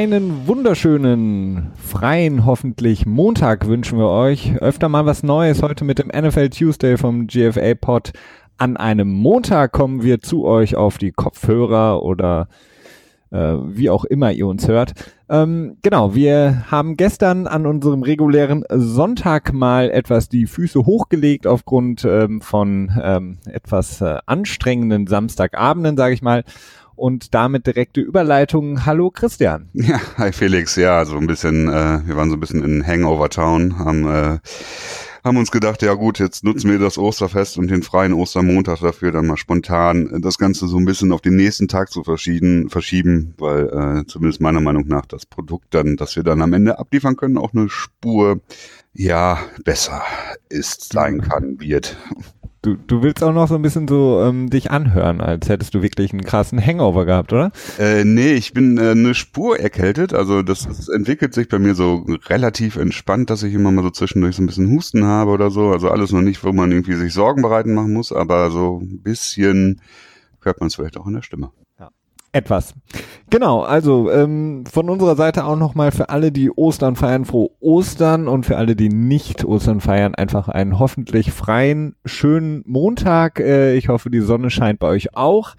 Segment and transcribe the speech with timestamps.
[0.00, 4.56] Einen wunderschönen, freien, hoffentlich Montag wünschen wir euch.
[4.56, 8.12] Öfter mal was Neues heute mit dem NFL Tuesday vom GFA Pod.
[8.56, 12.48] An einem Montag kommen wir zu euch auf die Kopfhörer oder
[13.30, 14.94] äh, wie auch immer ihr uns hört.
[15.28, 22.06] Ähm, genau, wir haben gestern an unserem regulären Sonntag mal etwas die Füße hochgelegt aufgrund
[22.06, 26.42] ähm, von ähm, etwas äh, anstrengenden Samstagabenden, sage ich mal
[27.00, 28.84] und damit direkte Überleitung.
[28.84, 29.70] Hallo Christian.
[29.72, 30.76] Ja, hi Felix.
[30.76, 34.38] Ja, so ein bisschen, äh, wir waren so ein bisschen in Hangover Town, haben, äh,
[35.24, 39.12] haben uns gedacht, ja gut, jetzt nutzen wir das Osterfest und den freien Ostermontag dafür,
[39.12, 43.34] dann mal spontan das Ganze so ein bisschen auf den nächsten Tag zu verschieben, verschieben
[43.38, 47.16] weil äh, zumindest meiner Meinung nach das Produkt dann, das wir dann am Ende abliefern
[47.16, 48.40] können, auch eine Spur
[48.92, 50.02] ja besser
[50.50, 51.96] ist, sein kann, wird.
[52.62, 55.80] Du, du willst auch noch so ein bisschen so ähm, dich anhören, als hättest du
[55.80, 57.52] wirklich einen krassen Hangover gehabt, oder?
[57.78, 60.12] Äh, nee, ich bin äh, eine Spur erkältet.
[60.12, 63.90] Also das, das entwickelt sich bei mir so relativ entspannt, dass ich immer mal so
[63.90, 65.70] zwischendurch so ein bisschen Husten habe oder so.
[65.70, 69.00] Also alles noch nicht, wo man irgendwie sich Sorgen bereiten machen muss, aber so ein
[69.02, 69.80] bisschen
[70.42, 71.52] hört man es vielleicht auch in der Stimme
[72.32, 72.74] etwas.
[73.28, 78.28] Genau, also ähm, von unserer Seite auch nochmal für alle, die Ostern feiern, frohe Ostern
[78.28, 83.40] und für alle, die nicht Ostern feiern, einfach einen hoffentlich freien, schönen Montag.
[83.40, 85.54] Äh, ich hoffe, die Sonne scheint bei euch auch.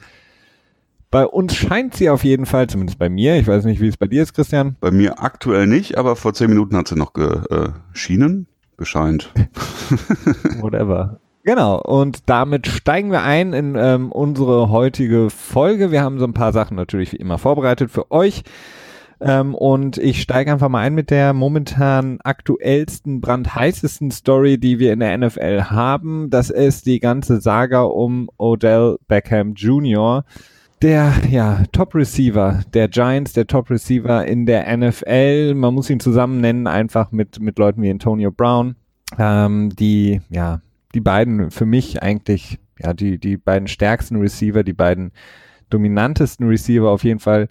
[1.12, 3.36] Bei uns scheint sie auf jeden Fall, zumindest bei mir.
[3.36, 4.78] Ich weiß nicht, wie es bei dir ist, Christian.
[4.80, 9.34] Bei mir aktuell nicht, aber vor zehn Minuten hat sie noch geschienen, äh, gescheint.
[10.62, 11.21] Whatever.
[11.44, 15.91] Genau, und damit steigen wir ein in ähm, unsere heutige Folge.
[15.91, 18.44] Wir haben so ein paar Sachen natürlich wie immer vorbereitet für euch.
[19.19, 24.94] Ähm, und ich steige einfach mal ein mit der momentan aktuellsten, brandheißesten Story, die wir
[24.94, 26.30] in der NFL haben.
[26.30, 30.25] Das ist die ganze Saga um Odell Beckham Jr.,
[30.81, 35.53] der ja, Top Receiver der Giants, der Top Receiver in der NFL.
[35.53, 38.75] Man muss ihn zusammen nennen, einfach mit, mit Leuten wie Antonio Brown,
[39.19, 40.62] ähm, die ja
[40.94, 45.12] die beiden für mich eigentlich, ja, die, die beiden stärksten Receiver, die beiden
[45.69, 47.47] dominantesten Receiver auf jeden Fall.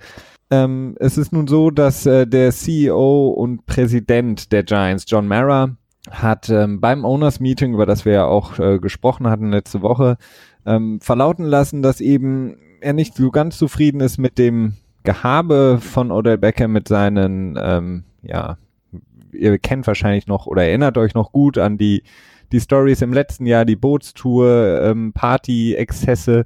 [0.51, 5.77] Ähm, es ist nun so, dass äh, der CEO und Präsident der Giants, John Mara,
[6.11, 10.17] hat ähm, beim Owners Meeting, über das wir ja auch äh, gesprochen hatten letzte Woche,
[10.67, 14.75] ähm, verlauten lassen, dass eben er nicht so ganz zufrieden ist mit dem
[15.05, 18.57] Gehabe von Odell Beckham mit seinen, ähm, ja,
[19.33, 22.03] ihr kennt wahrscheinlich noch oder erinnert euch noch gut an die
[22.53, 26.45] die Stories im letzten Jahr, die Bootstour, ähm, Party-Exzesse.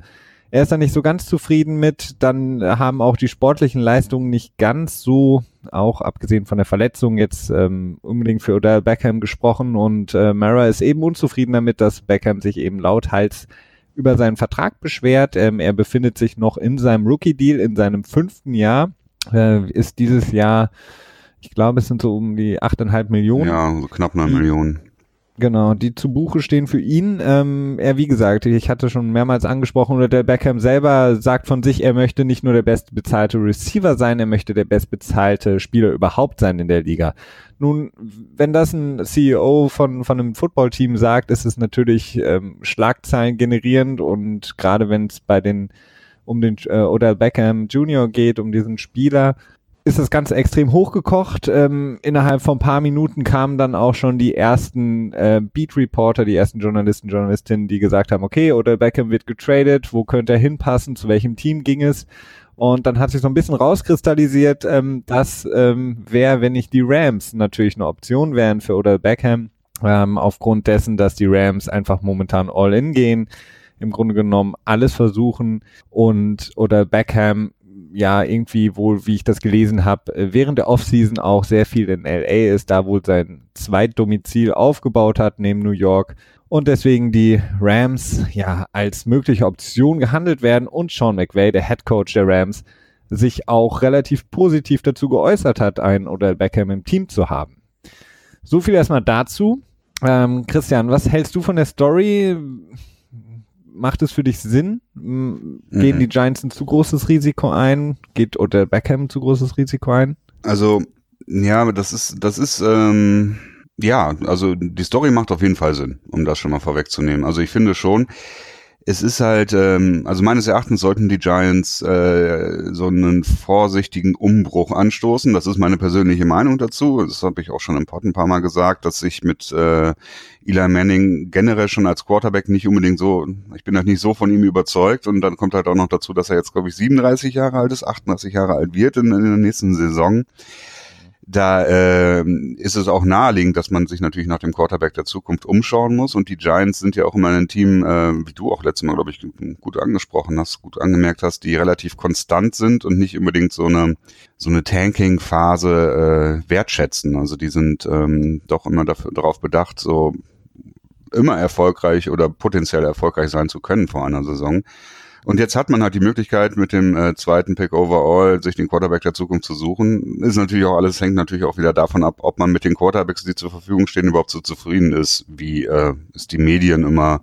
[0.51, 2.23] Er ist da nicht so ganz zufrieden mit.
[2.23, 5.43] Dann haben auch die sportlichen Leistungen nicht ganz so,
[5.73, 9.75] auch abgesehen von der Verletzung, jetzt ähm, unbedingt für Odell Beckham gesprochen.
[9.75, 13.49] Und äh, Mara ist eben unzufrieden damit, dass Beckham sich eben lauthals
[13.97, 15.35] über seinen Vertrag beschwert.
[15.35, 18.93] Ähm, er befindet sich noch in seinem Rookie-Deal, in seinem fünften Jahr.
[19.33, 20.71] Äh, ist dieses Jahr,
[21.41, 23.49] ich glaube, es sind so um die achteinhalb Millionen.
[23.49, 24.81] Ja, so knapp neun Millionen.
[25.37, 27.21] Genau, die zu Buche stehen für ihn.
[27.21, 31.65] Ähm, er, wie gesagt, ich hatte schon mehrmals angesprochen, oder der Beckham selber sagt von
[31.65, 36.39] sich, er möchte nicht nur der bestbezahlte Receiver sein, er möchte der bestbezahlte Spieler überhaupt
[36.39, 37.15] sein in der Liga.
[37.59, 37.91] Nun,
[38.37, 44.01] wenn das ein CEO von, von einem Footballteam sagt, ist es natürlich ähm, Schlagzeilen generierend
[44.01, 45.71] und gerade wenn es bei den
[46.25, 49.35] um den äh, oder Beckham Junior geht, um diesen Spieler,
[49.87, 51.47] ist das Ganze extrem hochgekocht.
[51.47, 56.25] Ähm, innerhalb von ein paar Minuten kamen dann auch schon die ersten äh, Beat Reporter,
[56.25, 60.39] die ersten Journalisten, Journalistinnen, die gesagt haben, okay, oder Beckham wird getradet, wo könnte er
[60.39, 62.07] hinpassen, zu welchem Team ging es?
[62.57, 66.83] Und dann hat sich so ein bisschen rauskristallisiert, ähm, dass ähm, wer, wenn nicht die
[66.83, 69.51] Rams, natürlich eine Option wären für Odell Beckham,
[69.83, 73.29] ähm, aufgrund dessen, dass die Rams einfach momentan all in gehen,
[73.81, 77.53] im Grunde genommen alles versuchen und oder Beckham
[77.95, 81.89] ja irgendwie wohl, wie ich das gelesen habe, äh, während der Offseason auch sehr viel
[81.89, 86.17] in LA ist, da wohl sein Zweitdomizil aufgebaut hat neben New York
[86.49, 91.85] und deswegen die Rams ja als mögliche Option gehandelt werden und Sean McVay, der Head
[91.85, 92.65] Coach der Rams,
[93.11, 97.63] sich auch relativ positiv dazu geäußert hat, einen oder Beckham im Team zu haben.
[98.43, 99.63] So viel erstmal dazu.
[100.03, 102.37] Ähm, Christian, was hältst du von der Story?
[103.75, 104.81] Macht es für dich Sinn?
[104.95, 105.99] Gehen mhm.
[105.99, 107.99] die Giants ein zu großes Risiko ein?
[108.15, 110.17] Geht oder Beckham ein zu großes Risiko ein?
[110.43, 110.83] Also,
[111.27, 113.37] ja, das ist, das ist, ähm,
[113.77, 117.25] ja, also die Story macht auf jeden Fall Sinn, um das schon mal vorwegzunehmen.
[117.25, 118.07] Also ich finde schon,
[118.87, 124.73] es ist halt, ähm, also meines Erachtens sollten die Giants äh, so einen vorsichtigen Umbruch
[124.73, 125.33] anstoßen.
[125.33, 127.03] Das ist meine persönliche Meinung dazu.
[127.03, 129.95] Das habe ich auch schon im Pod ein paar Mal gesagt, dass ich mit äh,
[130.45, 134.31] Eli Manning generell schon als Quarterback nicht unbedingt so, ich bin halt nicht so von
[134.31, 135.07] ihm überzeugt.
[135.07, 137.73] Und dann kommt halt auch noch dazu, dass er jetzt, glaube ich, 37 Jahre alt
[137.73, 140.25] ist, 38 Jahre alt wird in, in der nächsten Saison
[141.27, 142.25] da äh,
[142.57, 146.15] ist es auch naheliegend, dass man sich natürlich nach dem Quarterback der Zukunft umschauen muss.
[146.15, 148.95] Und die Giants sind ja auch immer ein Team, äh, wie du auch letztes Mal,
[148.95, 149.27] glaube ich,
[149.61, 153.95] gut angesprochen hast, gut angemerkt hast, die relativ konstant sind und nicht unbedingt so eine
[154.37, 157.17] so eine Tanking-Phase äh, wertschätzen.
[157.17, 160.13] Also die sind ähm, doch immer dafür, darauf bedacht, so
[161.13, 164.63] immer erfolgreich oder potenziell erfolgreich sein zu können vor einer Saison.
[165.25, 168.69] Und jetzt hat man halt die Möglichkeit, mit dem äh, zweiten Pick overall sich den
[168.69, 170.23] Quarterback der Zukunft zu suchen.
[170.23, 173.25] Ist natürlich auch alles, hängt natürlich auch wieder davon ab, ob man mit den Quarterbacks,
[173.25, 177.23] die zur Verfügung stehen, überhaupt so zufrieden ist, wie äh, es die Medien immer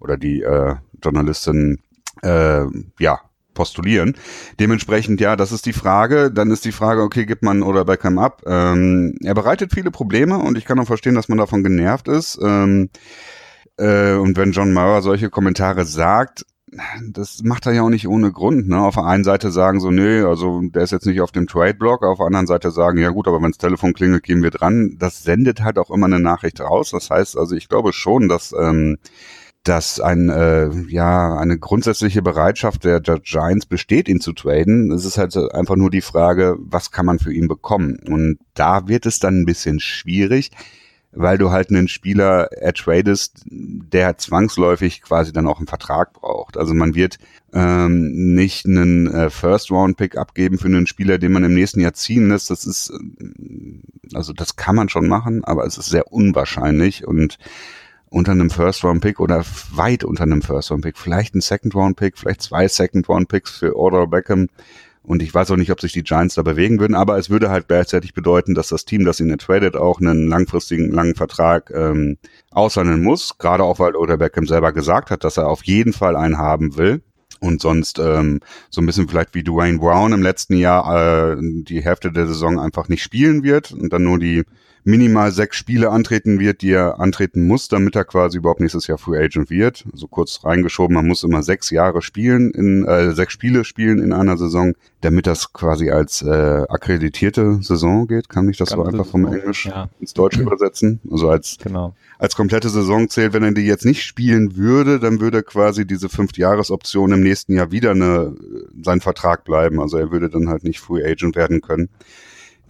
[0.00, 1.80] oder die äh, Journalisten
[2.22, 2.64] äh,
[2.98, 3.20] ja
[3.54, 4.16] postulieren.
[4.58, 6.30] Dementsprechend, ja, das ist die Frage.
[6.30, 8.42] Dann ist die Frage, okay, gibt man oder Beckham ab?
[8.46, 12.38] Ähm, er bereitet viele Probleme und ich kann auch verstehen, dass man davon genervt ist.
[12.42, 12.90] Ähm,
[13.76, 16.46] äh, und wenn John Mauer solche Kommentare sagt,
[17.10, 18.68] das macht er ja auch nicht ohne Grund.
[18.68, 18.78] Ne?
[18.78, 22.04] Auf der einen Seite sagen so, nö, also der ist jetzt nicht auf dem Trade-Block,
[22.04, 24.96] auf der anderen Seite sagen, ja gut, aber wenn das Telefon klingelt, gehen wir dran.
[24.98, 26.90] Das sendet halt auch immer eine Nachricht raus.
[26.90, 28.98] Das heißt, also ich glaube schon, dass ähm,
[29.62, 34.90] dass ein äh, ja eine grundsätzliche Bereitschaft der Giants besteht, ihn zu traden.
[34.90, 37.98] Es ist halt einfach nur die Frage, was kann man für ihn bekommen?
[38.08, 40.50] Und da wird es dann ein bisschen schwierig
[41.12, 46.56] weil du halt einen Spieler ertradest, der zwangsläufig quasi dann auch einen Vertrag braucht.
[46.56, 47.18] Also man wird
[47.52, 52.28] ähm, nicht einen äh, First-Round-Pick abgeben für einen Spieler, den man im nächsten Jahr ziehen
[52.28, 52.50] lässt.
[52.50, 57.38] Das ist, äh, also das kann man schon machen, aber es ist sehr unwahrscheinlich und
[58.08, 63.76] unter einem First-Round-Pick oder weit unter einem First-Round-Pick, vielleicht ein Second-Round-Pick, vielleicht zwei Second-Round-Picks für
[63.76, 64.48] Odell Beckham
[65.10, 67.50] und ich weiß auch nicht, ob sich die Giants da bewegen würden, aber es würde
[67.50, 72.16] halt gleichzeitig bedeuten, dass das Team, das ihn tradet, auch einen langfristigen, langen Vertrag ähm,
[72.52, 73.36] aushandeln muss.
[73.36, 76.76] Gerade auch, weil Oder Beckham selber gesagt hat, dass er auf jeden Fall einen haben
[76.76, 77.02] will.
[77.40, 81.82] Und sonst ähm, so ein bisschen vielleicht wie Dwayne Brown im letzten Jahr äh, die
[81.82, 84.44] Hälfte der Saison einfach nicht spielen wird und dann nur die
[84.84, 88.98] minimal sechs Spiele antreten wird, die er antreten muss, damit er quasi überhaupt nächstes Jahr
[88.98, 89.78] Free Agent wird.
[89.78, 93.98] So also kurz reingeschoben, man muss immer sechs Jahre spielen, in äh, sechs Spiele spielen
[93.98, 98.28] in einer Saison, damit das quasi als äh, akkreditierte Saison geht.
[98.28, 99.88] Kann ich das Ganze so einfach vom Englisch ja.
[100.00, 101.00] ins Deutsche übersetzen?
[101.10, 101.94] Also als genau.
[102.18, 106.08] als komplette Saison zählt, wenn er die jetzt nicht spielen würde, dann würde quasi diese
[106.08, 108.34] fünf Jahresoption im nächsten Jahr wieder eine,
[108.82, 109.80] sein Vertrag bleiben.
[109.80, 111.88] Also er würde dann halt nicht Free Agent werden können.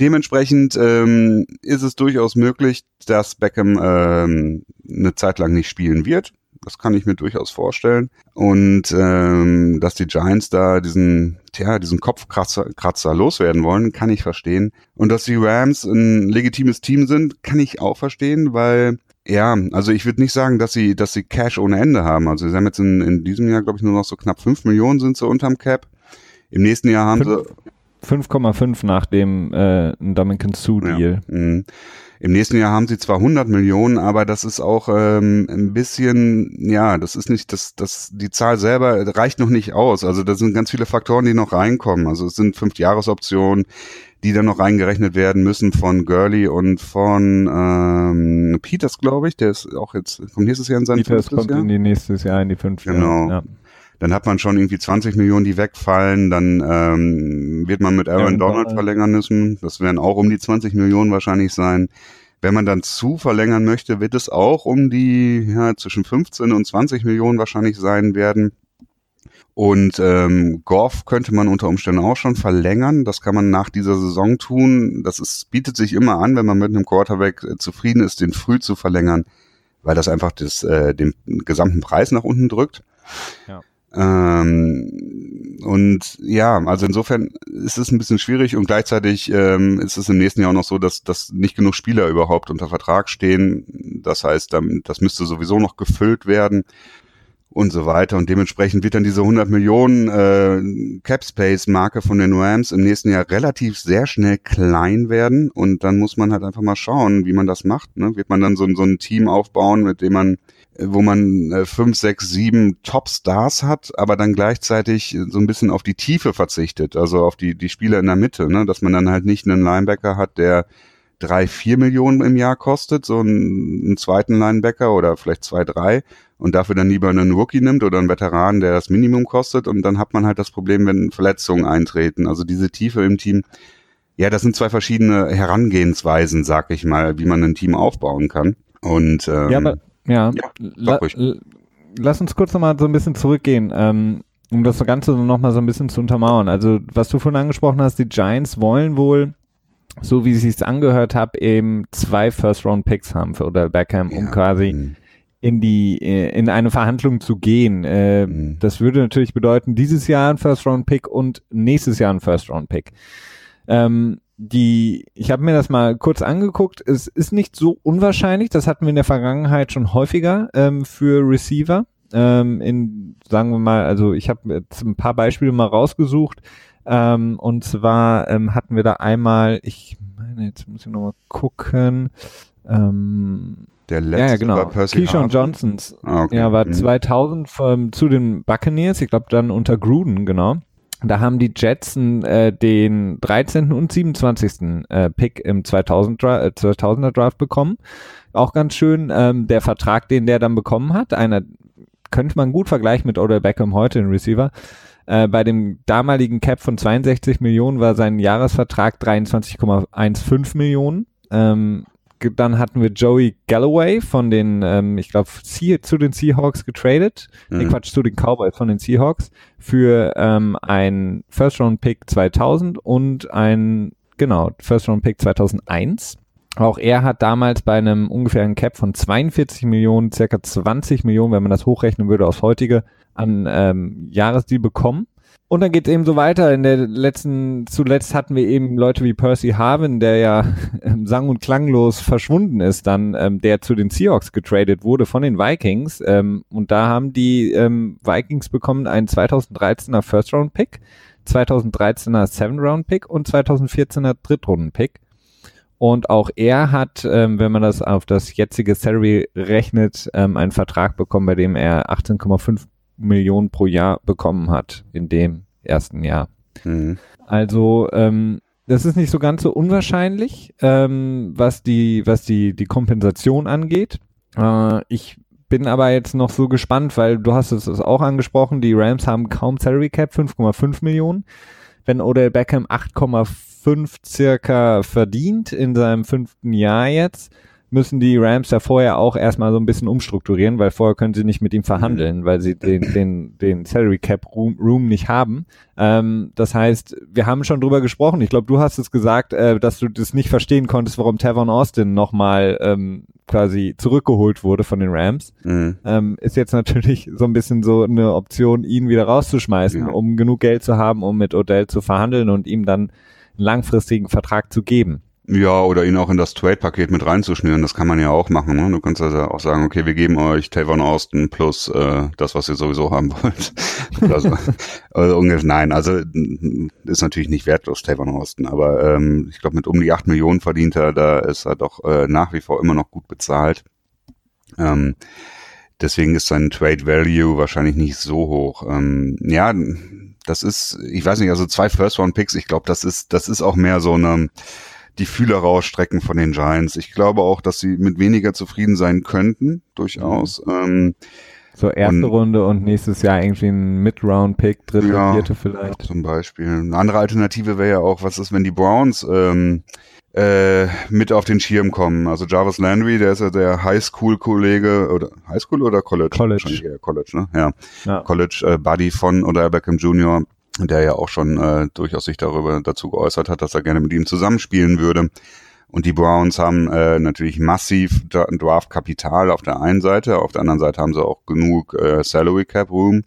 [0.00, 6.32] Dementsprechend ähm, ist es durchaus möglich, dass Beckham ähm, eine Zeit lang nicht spielen wird.
[6.62, 8.10] Das kann ich mir durchaus vorstellen.
[8.34, 14.22] Und ähm, dass die Giants da diesen, tja, diesen Kopfkratzer Kratzer loswerden wollen, kann ich
[14.22, 14.72] verstehen.
[14.94, 19.92] Und dass die Rams ein legitimes Team sind, kann ich auch verstehen, weil ja, also
[19.92, 22.26] ich würde nicht sagen, dass sie, dass sie Cash ohne Ende haben.
[22.26, 24.64] Also sie haben jetzt in, in diesem Jahr, glaube ich, nur noch so knapp fünf
[24.64, 25.86] Millionen sind sie unterm Cap.
[26.50, 27.70] Im nächsten Jahr haben fünf, sie
[28.04, 31.20] 5,5 nach dem äh, Dominican Sue Deal.
[31.28, 31.34] Ja.
[31.34, 31.64] Mhm.
[32.22, 36.54] Im nächsten Jahr haben sie zwar 100 Millionen, aber das ist auch ähm, ein bisschen,
[36.58, 40.04] ja, das ist nicht, das, das, die Zahl selber reicht noch nicht aus.
[40.04, 42.06] Also da sind ganz viele Faktoren, die noch reinkommen.
[42.06, 43.64] Also es sind fünf Jahresoptionen,
[44.22, 49.38] die dann noch reingerechnet werden müssen von Gurley und von ähm, Peters, glaube ich.
[49.38, 51.60] Der ist auch jetzt, kommt nächstes Jahr in sein Peters kommt Jahr?
[51.60, 53.30] in die nächstes Jahr in die fünf Genau.
[53.30, 53.42] Ja
[54.00, 58.38] dann hat man schon irgendwie 20 Millionen, die wegfallen, dann ähm, wird man mit Aaron,
[58.38, 58.72] Donald.
[58.72, 59.58] verlängern müssen.
[59.60, 61.90] Das werden auch um die 20 Millionen wahrscheinlich sein.
[62.40, 66.66] Wenn man dann zu verlängern möchte, wird es auch um die ja, zwischen 15 und
[66.66, 68.52] 20 Millionen wahrscheinlich sein werden.
[69.52, 73.04] Und ähm, Goff könnte man unter Umständen auch schon verlängern.
[73.04, 75.02] Das kann man nach dieser Saison tun.
[75.04, 78.32] Das ist, bietet sich immer an, wenn man mit einem Quarterback äh, zufrieden ist, den
[78.32, 79.26] früh zu verlängern,
[79.82, 82.82] weil das einfach das, äh, den gesamten Preis nach unten drückt.
[83.46, 83.60] Ja.
[83.92, 90.08] Ähm, und ja, also insofern ist es ein bisschen schwierig und gleichzeitig ähm, ist es
[90.08, 93.64] im nächsten Jahr auch noch so, dass, dass nicht genug Spieler überhaupt unter Vertrag stehen.
[94.02, 96.64] Das heißt, das müsste sowieso noch gefüllt werden
[97.50, 98.16] und so weiter.
[98.16, 102.82] Und dementsprechend wird dann diese 100 Millionen äh, Cap Space Marke von den Rams im
[102.82, 105.50] nächsten Jahr relativ sehr schnell klein werden.
[105.50, 107.96] Und dann muss man halt einfach mal schauen, wie man das macht.
[107.96, 108.14] Ne?
[108.14, 110.36] Wird man dann so, so ein Team aufbauen, mit dem man
[110.82, 115.82] wo man äh, fünf, sechs, sieben Top-Stars hat, aber dann gleichzeitig so ein bisschen auf
[115.82, 118.64] die Tiefe verzichtet, also auf die, die Spieler in der Mitte, ne?
[118.64, 120.66] dass man dann halt nicht einen Linebacker hat, der
[121.20, 126.02] drei, vier Millionen im Jahr kostet, so einen, einen zweiten Linebacker oder vielleicht zwei, drei
[126.38, 129.82] und dafür dann lieber einen Rookie nimmt oder einen Veteran, der das Minimum kostet und
[129.82, 132.26] dann hat man halt das Problem, wenn Verletzungen eintreten.
[132.26, 133.42] Also diese Tiefe im Team,
[134.16, 138.56] ja, das sind zwei verschiedene Herangehensweisen, sag ich mal, wie man ein Team aufbauen kann.
[138.80, 140.98] Und ähm, ja, aber, ja, ja la
[141.98, 143.72] lass uns kurz nochmal so ein bisschen zurückgehen.
[143.74, 144.20] Ähm,
[144.52, 146.48] um das Ganze noch mal so ein bisschen zu untermauern.
[146.48, 149.34] Also, was du vorhin angesprochen hast, die Giants wollen wohl,
[150.02, 154.30] so wie es sich angehört habe, eben zwei First-Round-Picks haben für Odell Beckham, um ja.
[154.30, 154.96] quasi mhm.
[155.40, 157.84] in die, in eine Verhandlung zu gehen.
[157.84, 158.58] Äh, mhm.
[158.60, 162.92] Das würde natürlich bedeuten, dieses Jahr ein First-Round-Pick und nächstes Jahr ein First-Round-Pick.
[163.68, 168.66] Ähm, die, ich habe mir das mal kurz angeguckt, es ist nicht so unwahrscheinlich, das
[168.66, 173.84] hatten wir in der Vergangenheit schon häufiger ähm, für Receiver ähm, in, sagen wir mal,
[173.84, 176.40] also ich habe jetzt ein paar Beispiele mal rausgesucht.
[176.86, 182.10] Ähm, und zwar ähm, hatten wir da einmal, ich meine, jetzt muss ich nochmal gucken.
[182.68, 184.56] Ähm, der letzte ja, ja, genau.
[184.56, 185.96] war Percy Keyshawn Johnsons.
[186.02, 186.36] Ah, okay.
[186.36, 186.72] Ja, war mhm.
[186.72, 190.58] 2000 ähm, zu den Buccaneers, ich glaube dann unter Gruden, genau.
[191.02, 193.72] Da haben die Jets äh, den 13.
[193.72, 194.84] und 27.
[194.90, 197.78] Äh, Pick im 2000 Dra äh, 2000er Draft bekommen.
[198.32, 201.40] Auch ganz schön, ähm, der Vertrag, den der dann bekommen hat, einer
[202.10, 204.50] könnte man gut vergleichen mit Odell Beckham heute, in Receiver.
[205.10, 211.06] Äh, bei dem damaligen Cap von 62 Millionen war sein Jahresvertrag 23,15 Millionen.
[211.32, 211.84] Ähm,
[212.36, 217.26] dann hatten wir Joey Galloway von den, ähm, ich glaube, zu den Seahawks getradet.
[217.48, 217.58] Mhm.
[217.58, 223.90] Nee, Quatsch, zu den Cowboys von den Seahawks für ähm, ein First-Round-Pick 2000 und ein,
[224.16, 226.18] genau, First-Round-Pick 2001.
[226.54, 231.42] Auch er hat damals bei einem ungefähren Cap von 42 Millionen, circa 20 Millionen, wenn
[231.42, 232.84] man das hochrechnen würde aus heutige,
[233.20, 235.06] an ähm, Jahresdeal bekommen.
[235.52, 236.54] Und dann geht es eben so weiter.
[236.54, 240.44] In der letzten, zuletzt hatten wir eben Leute wie Percy Harvin, der ja
[240.82, 245.22] ähm, sang- und klanglos verschwunden ist, dann, ähm, der zu den Seahawks getradet wurde von
[245.22, 246.00] den Vikings.
[246.06, 250.78] Ähm, und da haben die ähm, Vikings bekommen einen 2013er First-Round-Pick,
[251.26, 255.00] 2013er Seven-Round-Pick und 2014er Drittrunden-Pick.
[255.78, 260.52] Und auch er hat, ähm, wenn man das auf das jetzige Salary rechnet, ähm, einen
[260.52, 262.66] Vertrag bekommen, bei dem er 18,5
[263.00, 266.28] Millionen pro Jahr bekommen hat in dem ersten Jahr.
[266.64, 266.98] Mhm.
[267.26, 272.66] Also ähm, das ist nicht so ganz so unwahrscheinlich, ähm, was die was die die
[272.66, 273.98] Kompensation angeht.
[274.36, 275.16] Äh, ich
[275.48, 279.28] bin aber jetzt noch so gespannt, weil du hast es auch angesprochen, die Rams haben
[279.28, 281.24] kaum Salary Cap, 5,5 Millionen.
[281.84, 287.32] Wenn Odell Beckham 8,5 fünf circa verdient in seinem fünften Jahr jetzt,
[287.70, 291.24] müssen die Rams ja vorher auch erstmal so ein bisschen umstrukturieren, weil vorher können sie
[291.24, 295.46] nicht mit ihm verhandeln, weil sie den, den, den Salary Cap Room, Room nicht haben.
[295.76, 298.20] Ähm, das heißt, wir haben schon drüber gesprochen.
[298.20, 301.48] Ich glaube, du hast es gesagt, äh, dass du das nicht verstehen konntest, warum Tavon
[301.48, 305.32] Austin nochmal ähm, quasi zurückgeholt wurde von den Rams.
[305.44, 305.78] Mhm.
[305.84, 309.92] Ähm, ist jetzt natürlich so ein bisschen so eine Option, ihn wieder rauszuschmeißen, ja.
[309.92, 312.90] um genug Geld zu haben, um mit Odell zu verhandeln und ihm dann
[313.36, 315.02] langfristigen Vertrag zu geben.
[315.32, 318.56] Ja, oder ihn auch in das Trade-Paket mit reinzuschnüren, das kann man ja auch machen.
[318.56, 318.68] Ne?
[318.68, 322.48] Du kannst also auch sagen, okay, wir geben euch Tavon Austin plus äh, das, was
[322.48, 323.52] ihr sowieso haben wollt.
[324.12, 324.36] also,
[324.90, 326.00] also nein, also
[326.84, 330.40] ist natürlich nicht wertlos, Tavon Austin, aber ähm, ich glaube, mit um die acht Millionen
[330.40, 333.62] verdient er, da ist er doch äh, nach wie vor immer noch gut bezahlt.
[334.58, 334.96] Ähm,
[335.80, 338.64] deswegen ist sein Trade Value wahrscheinlich nicht so hoch.
[338.68, 339.54] Ähm, ja,
[340.26, 343.54] das ist, ich weiß nicht, also zwei First-Round-Picks, ich glaube, das ist, das ist auch
[343.54, 344.28] mehr so eine,
[345.00, 346.76] die Fühler rausstrecken von den Giants.
[346.76, 350.44] Ich glaube auch, dass sie mit weniger zufrieden sein könnten, durchaus.
[350.46, 350.52] Mhm.
[350.52, 350.94] Ähm,
[351.54, 355.82] so erste und, Runde und nächstes Jahr irgendwie ein Mid-Round-Pick, dritte, ja, vierte vielleicht.
[355.82, 356.46] Zum Beispiel.
[356.46, 359.64] Eine andere Alternative wäre ja auch, was ist, wenn die Browns ähm,
[360.14, 362.06] äh, mit auf den Schirm kommen.
[362.06, 366.16] Also Jarvis Landry, der ist ja der Highschool-Kollege oder Highschool oder College?
[366.16, 366.78] College.
[366.80, 367.28] College, ne?
[367.34, 367.52] Ja.
[367.84, 368.00] ja.
[368.00, 370.22] College äh, Buddy von oder Beckham Jr.,
[370.66, 373.92] der ja auch schon äh, durchaus sich darüber dazu geäußert hat, dass er gerne mit
[373.92, 375.10] ihm zusammenspielen würde.
[375.68, 380.58] Und die Browns haben äh, natürlich massiv Draft-Kapital auf der einen Seite, auf der anderen
[380.58, 383.04] Seite haben sie auch genug äh, Salary Cap Room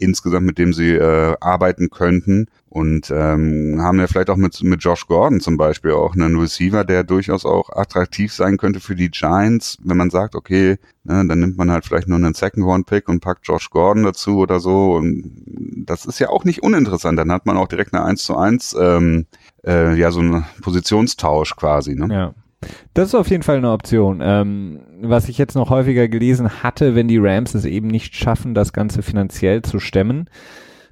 [0.00, 2.46] insgesamt, mit dem sie äh, arbeiten könnten.
[2.68, 6.84] Und ähm, haben ja vielleicht auch mit, mit Josh Gordon zum Beispiel auch einen Receiver,
[6.84, 11.40] der durchaus auch attraktiv sein könnte für die Giants, wenn man sagt, okay, ne, dann
[11.40, 14.94] nimmt man halt vielleicht nur einen Second-Round-Pick und packt Josh Gordon dazu oder so.
[14.94, 15.32] Und
[15.84, 17.18] das ist ja auch nicht uninteressant.
[17.18, 19.26] Dann hat man auch direkt eine 1 zu 1, ähm,
[19.66, 21.96] äh, ja, so einen Positionstausch quasi.
[21.96, 22.08] Ne?
[22.14, 22.34] Ja.
[22.94, 24.20] Das ist auf jeden Fall eine Option.
[24.22, 28.54] Ähm, was ich jetzt noch häufiger gelesen hatte, wenn die Rams es eben nicht schaffen,
[28.54, 30.28] das Ganze finanziell zu stemmen,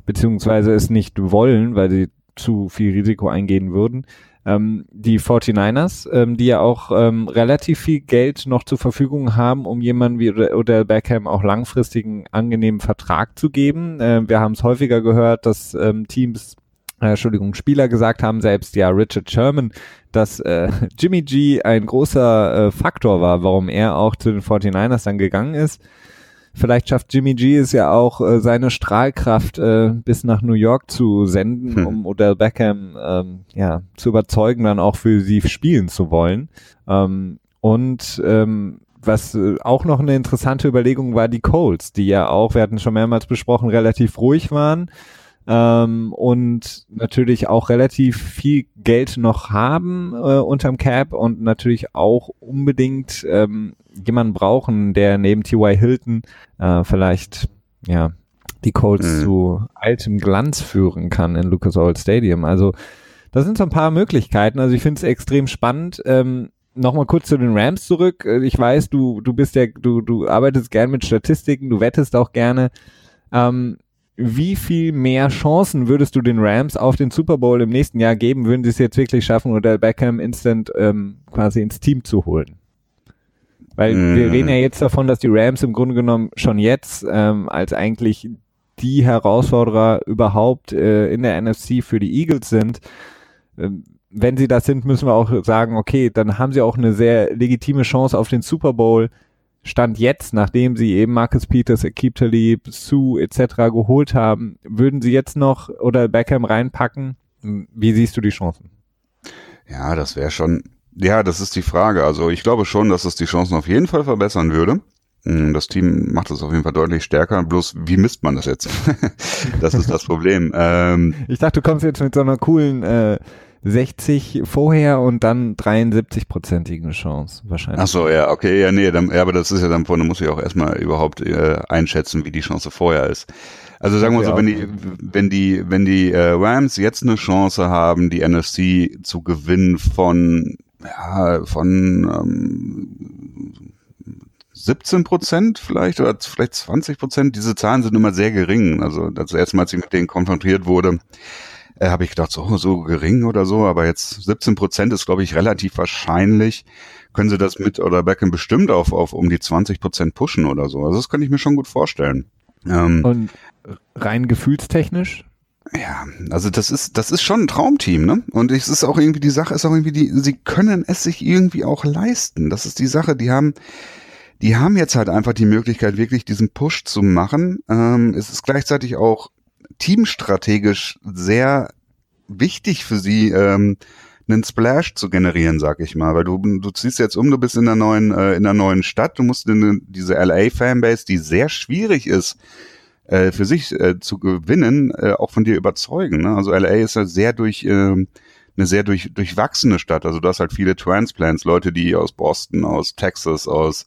[0.06, 4.06] beziehungsweise es nicht wollen, weil sie zu viel Risiko eingehen würden,
[4.46, 9.66] ähm, die 49ers, ähm, die ja auch ähm, relativ viel Geld noch zur Verfügung haben,
[9.66, 14.00] um jemanden wie Odell Beckham auch langfristigen angenehmen Vertrag zu geben.
[14.00, 16.56] Äh, wir haben es häufiger gehört, dass ähm, Teams
[17.00, 19.72] äh, Entschuldigung, Spieler gesagt haben, selbst ja Richard Sherman,
[20.12, 25.04] dass äh, Jimmy G ein großer äh, Faktor war, warum er auch zu den 49ers
[25.04, 25.80] dann gegangen ist.
[26.54, 30.90] Vielleicht schafft Jimmy G es ja auch, äh, seine Strahlkraft äh, bis nach New York
[30.90, 31.86] zu senden, hm.
[31.86, 36.48] um Odell Beckham ähm, ja, zu überzeugen, dann auch für sie spielen zu wollen.
[36.88, 42.28] Ähm, und ähm, was äh, auch noch eine interessante Überlegung war, die Colts, die ja
[42.28, 44.90] auch, wir hatten schon mehrmals besprochen, relativ ruhig waren
[45.50, 52.28] ähm, und natürlich auch relativ viel Geld noch haben äh, unterm Cap und natürlich auch
[52.38, 53.74] unbedingt ähm,
[54.06, 55.74] jemanden brauchen, der neben T.Y.
[55.74, 56.22] Hilton
[56.58, 57.48] äh, vielleicht
[57.86, 58.12] ja
[58.64, 59.24] die Colts mhm.
[59.24, 62.44] zu altem Glanz führen kann in Lucas Oil Stadium.
[62.44, 62.72] Also
[63.32, 64.58] das sind so ein paar Möglichkeiten.
[64.58, 66.02] Also ich finde es extrem spannend.
[66.04, 68.24] Ähm, Nochmal kurz zu den Rams zurück.
[68.24, 72.14] Äh, ich weiß, du, du bist ja, du, du arbeitest gern mit Statistiken, du wettest
[72.14, 72.70] auch gerne.
[73.32, 73.78] Ähm,
[74.20, 78.16] wie viel mehr Chancen würdest du den Rams auf den Super Bowl im nächsten Jahr
[78.16, 82.26] geben, würden sie es jetzt wirklich schaffen, oder Beckham instant ähm, quasi ins Team zu
[82.26, 82.56] holen?
[83.76, 84.16] Weil mm.
[84.16, 87.72] wir reden ja jetzt davon, dass die Rams im Grunde genommen schon jetzt ähm, als
[87.72, 88.28] eigentlich
[88.80, 92.80] die Herausforderer überhaupt äh, in der NFC für die Eagles sind.
[93.56, 96.92] Ähm, wenn sie das sind, müssen wir auch sagen, okay, dann haben sie auch eine
[96.92, 99.10] sehr legitime Chance auf den Super Bowl.
[99.62, 103.56] Stand jetzt, nachdem sie eben Marcus Peters, Akib Talib, Sue etc.
[103.56, 107.16] geholt haben, würden sie jetzt noch oder Beckham reinpacken?
[107.42, 108.70] Wie siehst du die Chancen?
[109.68, 110.62] Ja, das wäre schon,
[110.94, 112.04] ja, das ist die Frage.
[112.04, 114.80] Also ich glaube schon, dass es die Chancen auf jeden Fall verbessern würde.
[115.24, 117.42] Hm, das Team macht es auf jeden Fall deutlich stärker.
[117.42, 118.68] Bloß, wie misst man das jetzt?
[119.60, 120.52] das ist das Problem.
[120.54, 123.18] Ähm, ich dachte, du kommst jetzt mit so einer coolen äh,
[123.64, 127.82] 60 vorher und dann 73-prozentige Chance wahrscheinlich.
[127.82, 130.20] Ach so, ja, okay, ja, nee, dann, ja, aber das ist ja dann, vorne muss
[130.20, 133.32] ich auch erstmal überhaupt äh, einschätzen, wie die Chance vorher ist.
[133.80, 134.66] Also sagen wir so, wenn die,
[135.00, 140.56] wenn die, wenn die äh, Rams jetzt eine Chance haben, die NFC zu gewinnen von,
[140.82, 143.72] ja, von ähm,
[144.52, 148.82] 17 Prozent vielleicht oder vielleicht 20 Prozent, diese Zahlen sind immer sehr gering.
[148.82, 150.98] Also das erste Mal, als ich mit denen konfrontiert wurde,
[151.80, 155.22] äh, habe ich gedacht, so, so gering oder so, aber jetzt 17 Prozent ist, glaube
[155.22, 156.64] ich, relativ wahrscheinlich.
[157.12, 160.68] Können sie das mit oder Beckham bestimmt auf, auf um die 20 Prozent pushen oder
[160.68, 160.84] so?
[160.84, 162.26] Also das kann ich mir schon gut vorstellen.
[162.66, 163.30] Ähm, Und
[163.94, 165.24] rein gefühlstechnisch?
[165.74, 168.22] Ja, also das ist, das ist schon ein Traumteam, ne?
[168.30, 171.24] Und es ist auch irgendwie, die Sache ist auch irgendwie, die, sie können es sich
[171.24, 172.48] irgendwie auch leisten.
[172.48, 173.52] Das ist die Sache, die haben,
[174.40, 177.58] die haben jetzt halt einfach die Möglichkeit, wirklich diesen Push zu machen.
[177.68, 179.30] Ähm, es ist gleichzeitig auch
[179.78, 181.70] teamstrategisch sehr
[182.28, 183.76] wichtig für sie, ähm,
[184.28, 187.56] einen Splash zu generieren, sag ich mal, weil du du ziehst jetzt um, du bist
[187.56, 191.16] in der neuen äh, in der neuen Stadt, du musst in diese LA Fanbase, die
[191.16, 192.36] sehr schwierig ist
[193.08, 196.20] äh, für sich äh, zu gewinnen, äh, auch von dir überzeugen.
[196.20, 196.36] Ne?
[196.36, 197.70] Also LA ist ja sehr durch äh,
[198.58, 200.04] eine sehr durch, durchwachsene Stadt.
[200.04, 203.86] Also du hast halt viele Transplants, Leute, die aus Boston, aus Texas, aus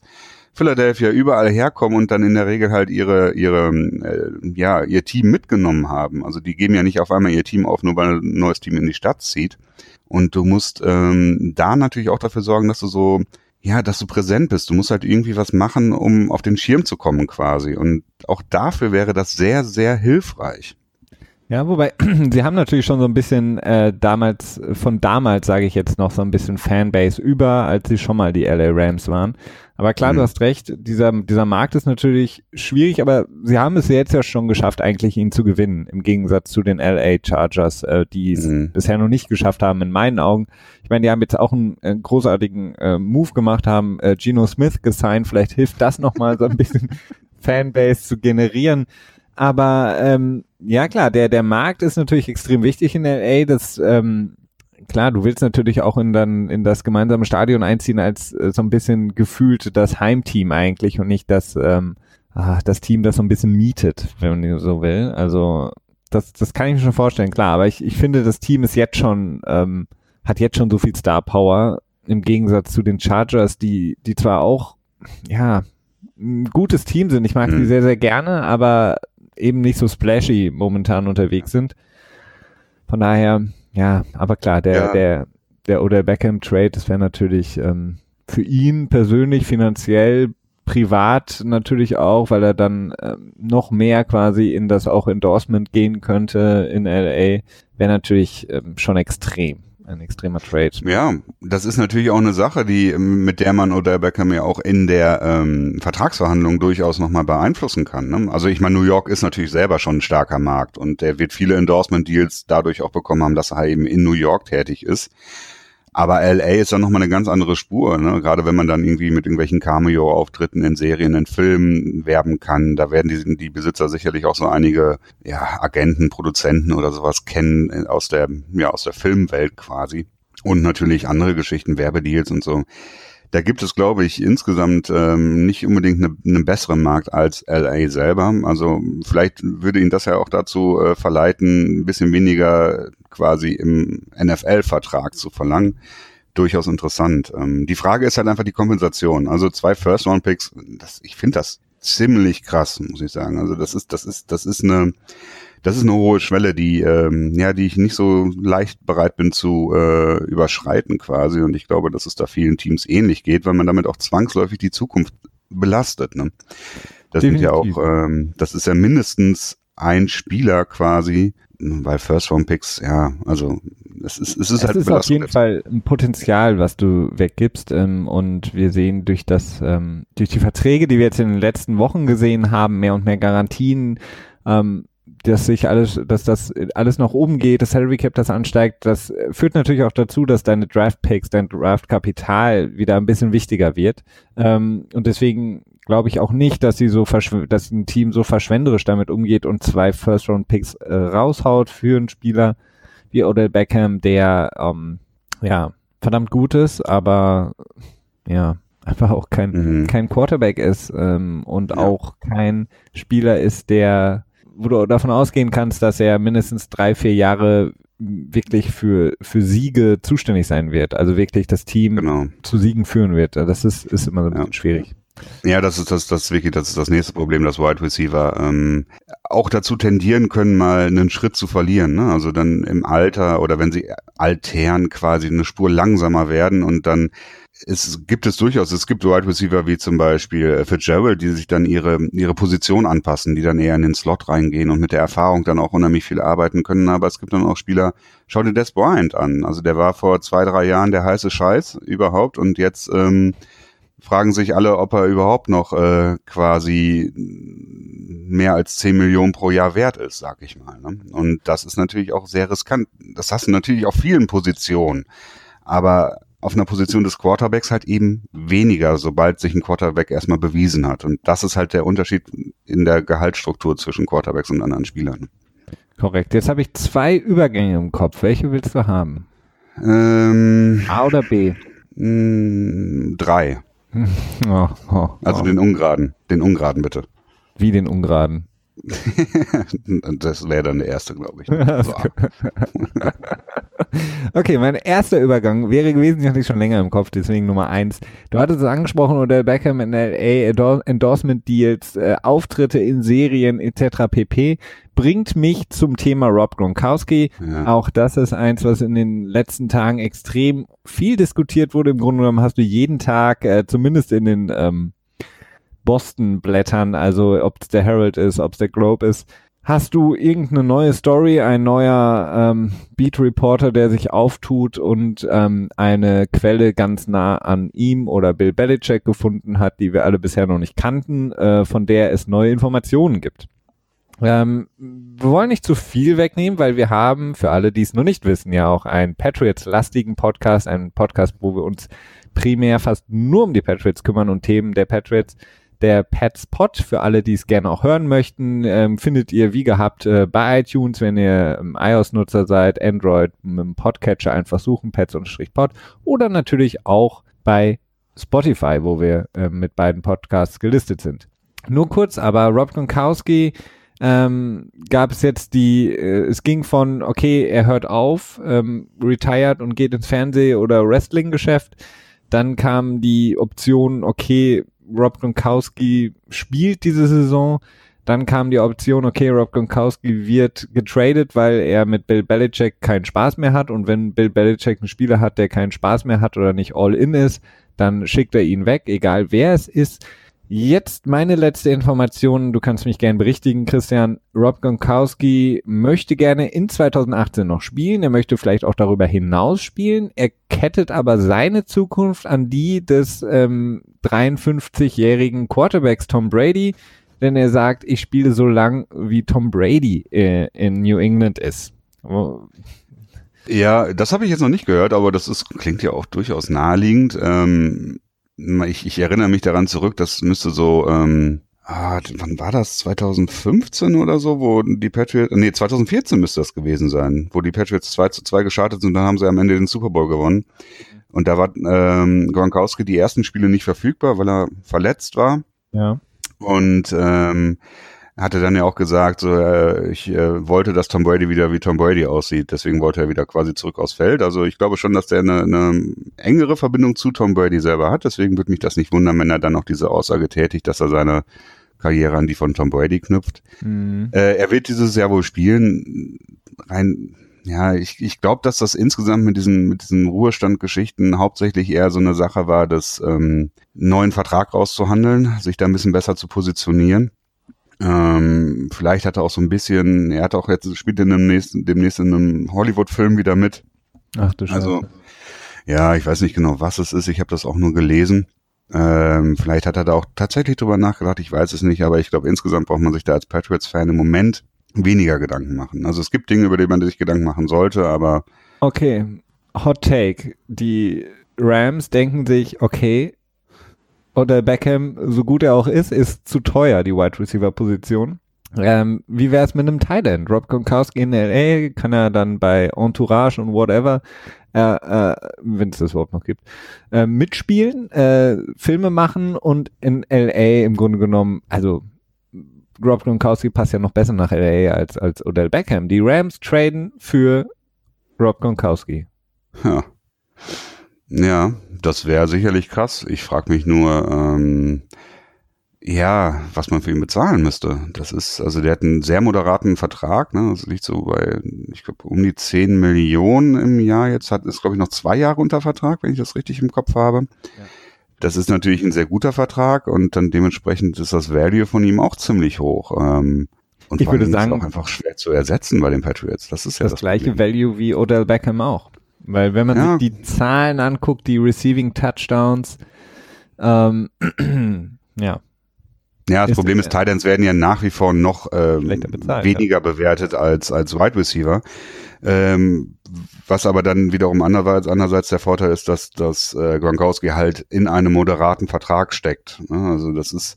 [0.54, 5.30] Philadelphia überall herkommen und dann in der Regel halt ihre, ihre, äh, ja, ihr Team
[5.30, 6.24] mitgenommen haben.
[6.24, 8.76] Also die geben ja nicht auf einmal ihr Team auf, nur weil ein neues Team
[8.76, 9.58] in die Stadt zieht.
[10.06, 13.22] Und du musst ähm, da natürlich auch dafür sorgen, dass du so,
[13.62, 14.68] ja, dass du präsent bist.
[14.68, 17.74] Du musst halt irgendwie was machen, um auf den Schirm zu kommen quasi.
[17.74, 20.76] Und auch dafür wäre das sehr, sehr hilfreich.
[21.52, 21.92] Ja, wobei,
[22.32, 26.10] sie haben natürlich schon so ein bisschen äh, damals, von damals sage ich jetzt noch
[26.10, 29.34] so ein bisschen Fanbase über, als sie schon mal die LA Rams waren.
[29.76, 30.16] Aber klar, mhm.
[30.16, 34.22] du hast recht, dieser, dieser Markt ist natürlich schwierig, aber sie haben es jetzt ja
[34.22, 38.46] schon geschafft, eigentlich ihn zu gewinnen, im Gegensatz zu den LA Chargers, äh, die es
[38.46, 38.70] mhm.
[38.72, 40.46] bisher noch nicht geschafft haben, in meinen Augen.
[40.82, 44.46] Ich meine, die haben jetzt auch einen, einen großartigen äh, Move gemacht, haben äh, Geno
[44.46, 46.88] Smith gesigned, vielleicht hilft das nochmal so ein bisschen
[47.40, 48.86] Fanbase zu generieren.
[49.34, 53.44] Aber ähm, ja klar, der, der Markt ist natürlich extrem wichtig in LA.
[53.44, 54.36] Das ähm,
[54.88, 58.62] klar, du willst natürlich auch in dann in das gemeinsame Stadion einziehen als äh, so
[58.62, 61.96] ein bisschen gefühlt das Heimteam eigentlich und nicht das ähm,
[62.34, 65.12] ah, das Team, das so ein bisschen mietet, wenn man so will.
[65.14, 65.70] Also
[66.10, 67.54] das, das kann ich mir schon vorstellen, klar.
[67.54, 69.88] Aber ich, ich finde, das Team ist jetzt schon ähm,
[70.24, 74.42] hat jetzt schon so viel Star Power im Gegensatz zu den Chargers, die die zwar
[74.42, 74.76] auch
[75.28, 75.62] ja
[76.18, 77.24] ein gutes Team sind.
[77.24, 77.58] Ich mag mhm.
[77.58, 78.98] die sehr sehr gerne, aber
[79.36, 81.74] eben nicht so splashy momentan unterwegs sind.
[82.88, 83.42] Von daher,
[83.72, 84.92] ja, aber klar, der, ja.
[84.92, 85.26] der,
[85.66, 92.30] der Odell Beckham Trade, das wäre natürlich ähm, für ihn persönlich finanziell privat natürlich auch,
[92.30, 97.40] weil er dann ähm, noch mehr quasi in das auch Endorsement gehen könnte in LA,
[97.76, 99.58] wäre natürlich ähm, schon extrem.
[99.86, 100.70] Ein extremer Trade.
[100.84, 104.58] Ja, das ist natürlich auch eine Sache, die mit der man Odell Beckham ja auch
[104.58, 108.08] in der ähm, Vertragsverhandlung durchaus nochmal beeinflussen kann.
[108.08, 108.30] Ne?
[108.32, 111.32] Also ich meine, New York ist natürlich selber schon ein starker Markt und der wird
[111.32, 115.10] viele Endorsement-Deals dadurch auch bekommen haben, dass er eben in New York tätig ist.
[115.94, 118.22] Aber LA ist dann nochmal eine ganz andere Spur, ne?
[118.22, 122.90] Gerade wenn man dann irgendwie mit irgendwelchen Cameo-Auftritten in Serien, in Filmen werben kann, da
[122.90, 127.86] werden die, die Besitzer sicherlich auch so einige ja, Agenten, Produzenten oder sowas kennen äh,
[127.86, 130.06] aus der, ja, aus der Filmwelt quasi.
[130.44, 132.64] Und natürlich andere Geschichten, Werbedeals und so
[133.32, 137.88] da gibt es, glaube ich, insgesamt ähm, nicht unbedingt einen eine besseren Markt als LA
[137.88, 138.32] selber.
[138.44, 144.02] Also vielleicht würde ihn das ja auch dazu äh, verleiten, ein bisschen weniger quasi im
[144.22, 145.78] NFL-Vertrag zu verlangen.
[146.34, 147.32] Durchaus interessant.
[147.34, 149.26] Ähm, die Frage ist halt einfach die Kompensation.
[149.26, 153.38] Also zwei First-Round-Picks, das, ich finde das ziemlich krass, muss ich sagen.
[153.38, 154.92] Also das ist, das ist, das ist eine
[155.62, 159.32] das ist eine hohe Schwelle, die ähm, ja, die ich nicht so leicht bereit bin
[159.32, 161.40] zu äh, überschreiten quasi.
[161.40, 164.58] Und ich glaube, dass es da vielen Teams ähnlich geht, weil man damit auch zwangsläufig
[164.58, 165.14] die Zukunft
[165.50, 166.16] belastet.
[166.16, 166.32] Ne?
[167.12, 167.40] Das Definitiv.
[167.40, 172.80] sind ja auch, ähm, das ist ja mindestens ein Spieler quasi, weil First Round Picks,
[172.82, 173.60] ja, also
[174.04, 177.70] es ist, es ist es halt ist auf jeden Fall ein Potenzial, was du weggibst
[177.70, 181.40] ähm, und wir sehen durch das, ähm, durch die Verträge, die wir jetzt in den
[181.40, 184.00] letzten Wochen gesehen haben, mehr und mehr Garantien,
[184.44, 184.86] ähm,
[185.22, 189.12] dass sich alles, dass das alles nach oben geht, das Salary Cap das ansteigt, das
[189.30, 193.76] führt natürlich auch dazu, dass deine Draft Picks, dein Draft Kapital wieder ein bisschen wichtiger
[193.76, 194.02] wird.
[194.36, 197.04] Ähm, und deswegen glaube ich auch nicht, dass sie so
[197.48, 201.96] dass ein Team so verschwenderisch damit umgeht und zwei First Round Picks äh, raushaut für
[201.96, 202.56] einen Spieler
[203.10, 204.98] wie Odell Beckham, der ähm,
[205.40, 207.52] ja verdammt gut ist, aber
[208.26, 209.86] ja einfach auch kein mhm.
[209.86, 211.76] kein Quarterback ist ähm, und ja.
[211.76, 217.14] auch kein Spieler ist, der wo du davon ausgehen kannst, dass er mindestens drei, vier
[217.14, 220.94] Jahre wirklich für, für Siege zuständig sein wird.
[220.94, 222.26] Also wirklich das Team genau.
[222.42, 223.36] zu Siegen führen wird.
[223.36, 224.38] Das ist, ist immer so ein ja.
[224.40, 224.94] bisschen schwierig.
[225.44, 228.86] Ja, das ist das, das wirklich, das ist das nächste Problem, dass Wide Receiver ähm,
[229.24, 231.94] auch dazu tendieren können, mal einen Schritt zu verlieren.
[231.94, 232.12] Ne?
[232.12, 237.10] Also dann im Alter oder wenn sie altern quasi eine Spur langsamer werden und dann
[237.66, 241.66] es gibt es durchaus, es gibt Wide Receiver wie zum Beispiel Fitzgerald, die sich dann
[241.66, 245.44] ihre, ihre Position anpassen, die dann eher in den Slot reingehen und mit der Erfahrung
[245.44, 246.88] dann auch unheimlich viel arbeiten können.
[246.88, 247.92] Aber es gibt dann auch Spieler,
[248.26, 249.44] schau dir Des Bryant an.
[249.44, 253.34] Also der war vor zwei, drei Jahren der heiße Scheiß überhaupt und jetzt ähm,
[254.02, 259.74] fragen sich alle, ob er überhaupt noch äh, quasi mehr als 10 Millionen pro Jahr
[259.74, 260.78] wert ist, sag ich mal.
[260.80, 260.98] Ne?
[261.12, 262.88] Und das ist natürlich auch sehr riskant.
[263.14, 265.04] Das hast du natürlich auf vielen Positionen.
[265.64, 270.86] Aber auf einer Position des Quarterbacks halt eben weniger, sobald sich ein Quarterback erstmal bewiesen
[270.86, 271.04] hat.
[271.04, 272.24] Und das ist halt der Unterschied
[272.66, 275.28] in der Gehaltsstruktur zwischen Quarterbacks und anderen Spielern.
[276.00, 276.34] Korrekt.
[276.34, 278.22] Jetzt habe ich zwei Übergänge im Kopf.
[278.24, 279.26] Welche willst du haben?
[279.80, 281.54] Ähm, A oder B?
[281.94, 283.62] Mh, mm, drei.
[284.48, 285.44] oh, oh, also oh.
[285.44, 286.14] den Ungeraden.
[286.30, 287.04] Den Ungeraden bitte.
[287.56, 288.48] Wie den Ungeraden?
[290.18, 291.48] Das wäre dann der erste, glaube ich.
[294.34, 297.68] Okay, mein erster Übergang wäre gewesen, ich hatte ich schon länger im Kopf, deswegen Nummer
[297.68, 298.00] eins.
[298.30, 304.08] Du hattest es angesprochen, oder Beckham in LA, Endorsement Deals, äh, Auftritte in Serien etc.
[304.10, 304.58] pp.
[304.94, 307.30] Bringt mich zum Thema Rob Gronkowski.
[307.46, 307.66] Ja.
[307.66, 311.90] Auch das ist eins, was in den letzten Tagen extrem viel diskutiert wurde.
[311.90, 314.92] Im Grunde genommen hast du jeden Tag, äh, zumindest in den ähm,
[315.84, 319.28] Boston-Blättern, also ob es der Herald ist, ob es der Globe ist,
[319.64, 325.68] Hast du irgendeine neue Story, ein neuer ähm, Beat Reporter, der sich auftut und ähm,
[325.76, 330.48] eine Quelle ganz nah an ihm oder Bill Belichick gefunden hat, die wir alle bisher
[330.48, 333.46] noch nicht kannten, äh, von der es neue Informationen gibt?
[334.20, 338.04] Ähm, wir wollen nicht zu viel wegnehmen, weil wir haben, für alle, die es noch
[338.04, 341.88] nicht wissen, ja auch einen Patriots-lastigen Podcast, einen Podcast, wo wir uns
[342.34, 345.36] primär fast nur um die Patriots kümmern und Themen der Patriots
[345.82, 349.64] der Pets Pod, für alle, die es gerne auch hören möchten, ähm, findet ihr wie
[349.64, 354.92] gehabt äh, bei iTunes, wenn ihr ähm, iOS-Nutzer seid, Android mit dem Podcatcher einfach suchen,
[354.92, 355.72] Pets-Pod
[356.04, 357.78] oder natürlich auch bei
[358.16, 361.28] Spotify, wo wir äh, mit beiden Podcasts gelistet sind.
[361.68, 363.52] Nur kurz, aber Rob Gronkowski
[364.00, 369.60] ähm, gab es jetzt die, äh, es ging von, okay, er hört auf, ähm, retired
[369.60, 371.76] und geht ins Fernseh- oder Wrestling-Geschäft.
[372.28, 374.64] Dann kam die Option, okay,
[374.96, 377.60] Rob Gronkowski spielt diese Saison.
[378.04, 383.04] Dann kam die Option, okay, Rob Gronkowski wird getradet, weil er mit Bill Belichick keinen
[383.04, 383.70] Spaß mehr hat.
[383.70, 386.94] Und wenn Bill Belichick einen Spieler hat, der keinen Spaß mehr hat oder nicht all
[386.94, 387.42] in ist,
[387.76, 390.04] dann schickt er ihn weg, egal wer es ist.
[390.54, 394.20] Jetzt meine letzte Information, du kannst mich gern berichtigen, Christian.
[394.34, 400.10] Rob Gronkowski möchte gerne in 2018 noch spielen, er möchte vielleicht auch darüber hinaus spielen,
[400.14, 406.74] er kettet aber seine Zukunft an die des ähm, 53-jährigen Quarterbacks Tom Brady,
[407.22, 411.72] denn er sagt, ich spiele so lang, wie Tom Brady äh, in New England ist.
[413.48, 416.50] Ja, das habe ich jetzt noch nicht gehört, aber das ist, klingt ja auch durchaus
[416.50, 417.18] naheliegend.
[417.22, 418.00] Ähm,
[418.36, 422.78] ich, ich erinnere mich daran zurück, das müsste so, ähm, ah, wann war das?
[422.78, 427.92] 2015 oder so, wo die Patriots, nee, 2014 müsste das gewesen sein, wo die Patriots
[427.92, 430.44] 2 zu 2 gestartet sind und dann haben sie am Ende den Super Bowl gewonnen.
[431.10, 435.42] Und da war ähm, Gronkowski die ersten Spiele nicht verfügbar, weil er verletzt war.
[435.72, 436.00] Ja.
[436.38, 437.58] Und ähm,
[438.16, 441.60] hatte dann ja auch gesagt, so, äh, ich äh, wollte, dass Tom Brady wieder wie
[441.60, 442.52] Tom Brady aussieht.
[442.52, 444.20] Deswegen wollte er wieder quasi zurück aufs Feld.
[444.20, 448.04] Also ich glaube schon, dass der eine, eine engere Verbindung zu Tom Brady selber hat.
[448.04, 450.88] Deswegen würde mich das nicht wundern, wenn er dann auch diese Aussage tätigt, dass er
[450.88, 451.24] seine
[451.78, 453.42] Karriere an die von Tom Brady knüpft.
[453.62, 454.10] Mhm.
[454.12, 456.18] Äh, er wird dieses Jahr wohl spielen.
[456.68, 461.90] Rein, ja, ich, ich glaube, dass das insgesamt mit diesen, mit diesen Ruhestandgeschichten hauptsächlich eher
[461.90, 466.28] so eine Sache war, das ähm, neuen Vertrag rauszuhandeln, sich da ein bisschen besser zu
[466.28, 467.10] positionieren.
[467.82, 471.26] Ähm, vielleicht hat er auch so ein bisschen, er hat auch jetzt, spielt in dem
[471.26, 473.64] nächsten, demnächst in einem Hollywood-Film wieder mit.
[474.16, 474.56] Ach du Scheiße.
[474.56, 474.82] Also,
[475.66, 477.08] ja, ich weiß nicht genau, was es ist.
[477.08, 478.26] Ich habe das auch nur gelesen.
[478.72, 482.08] Ähm, vielleicht hat er da auch tatsächlich drüber nachgedacht, ich weiß es nicht, aber ich
[482.08, 485.84] glaube, insgesamt braucht man sich da als Patriots-Fan im Moment weniger Gedanken machen.
[485.84, 488.24] Also es gibt Dinge, über die man sich Gedanken machen sollte, aber.
[488.60, 489.04] Okay,
[489.54, 490.34] Hot Take.
[490.48, 491.06] Die
[491.38, 493.14] Rams denken sich, okay,
[494.14, 498.18] oder Beckham, so gut er auch ist, ist zu teuer, die Wide Receiver Position.
[498.58, 500.30] Ähm, wie wäre es mit einem Tight End?
[500.30, 504.02] Rob Gronkowski in LA kann er dann bei Entourage und whatever,
[504.54, 506.42] äh, äh, wenn es das überhaupt noch gibt,
[506.90, 511.82] äh, mitspielen, äh, Filme machen und in LA im Grunde genommen, also
[512.84, 515.88] Rob Gronkowski passt ja noch besser nach LA als, als Odell Beckham.
[515.88, 517.46] Die Rams traden für
[518.20, 519.06] Rob Gronkowski.
[519.64, 519.84] Ja.
[521.12, 523.04] Ja, das wäre sicherlich krass.
[523.08, 524.82] Ich frage mich nur, ähm,
[525.80, 527.80] ja, was man für ihn bezahlen müsste.
[527.92, 530.50] Das ist, also der hat einen sehr moderaten Vertrag, ne?
[530.50, 531.40] Das liegt so bei,
[531.72, 534.08] ich glaube, um die 10 Millionen im Jahr.
[534.08, 536.70] Jetzt hat, ist, glaube ich, noch zwei Jahre unter Vertrag, wenn ich das richtig im
[536.70, 537.26] Kopf habe.
[537.58, 537.64] Ja.
[538.20, 541.98] Das ist natürlich ein sehr guter Vertrag und dann dementsprechend ist das Value von ihm
[541.98, 542.96] auch ziemlich hoch.
[542.98, 543.48] Ähm,
[543.88, 546.48] und ich würde sagen, ist auch einfach schwer zu ersetzen bei den Patriots.
[546.48, 547.54] Das ist ja das, das gleiche Problem.
[547.54, 548.91] Value wie Odell Beckham auch.
[549.24, 549.98] Weil wenn man ja.
[549.98, 552.78] sich die Zahlen anguckt, die Receiving Touchdowns,
[553.58, 554.10] ähm,
[555.16, 555.40] ja.
[556.28, 559.76] Ja, das ist, Problem ist, Titans werden ja nach wie vor noch ähm, bezahlt, weniger
[559.76, 559.80] ja.
[559.80, 561.62] bewertet als, als Wide Receiver.
[562.22, 562.96] Ähm,
[563.48, 567.88] was aber dann wiederum andererseits, andererseits der Vorteil ist, dass, dass äh, Gronkowski halt in
[567.88, 569.60] einem moderaten Vertrag steckt.
[569.68, 570.56] Also das ist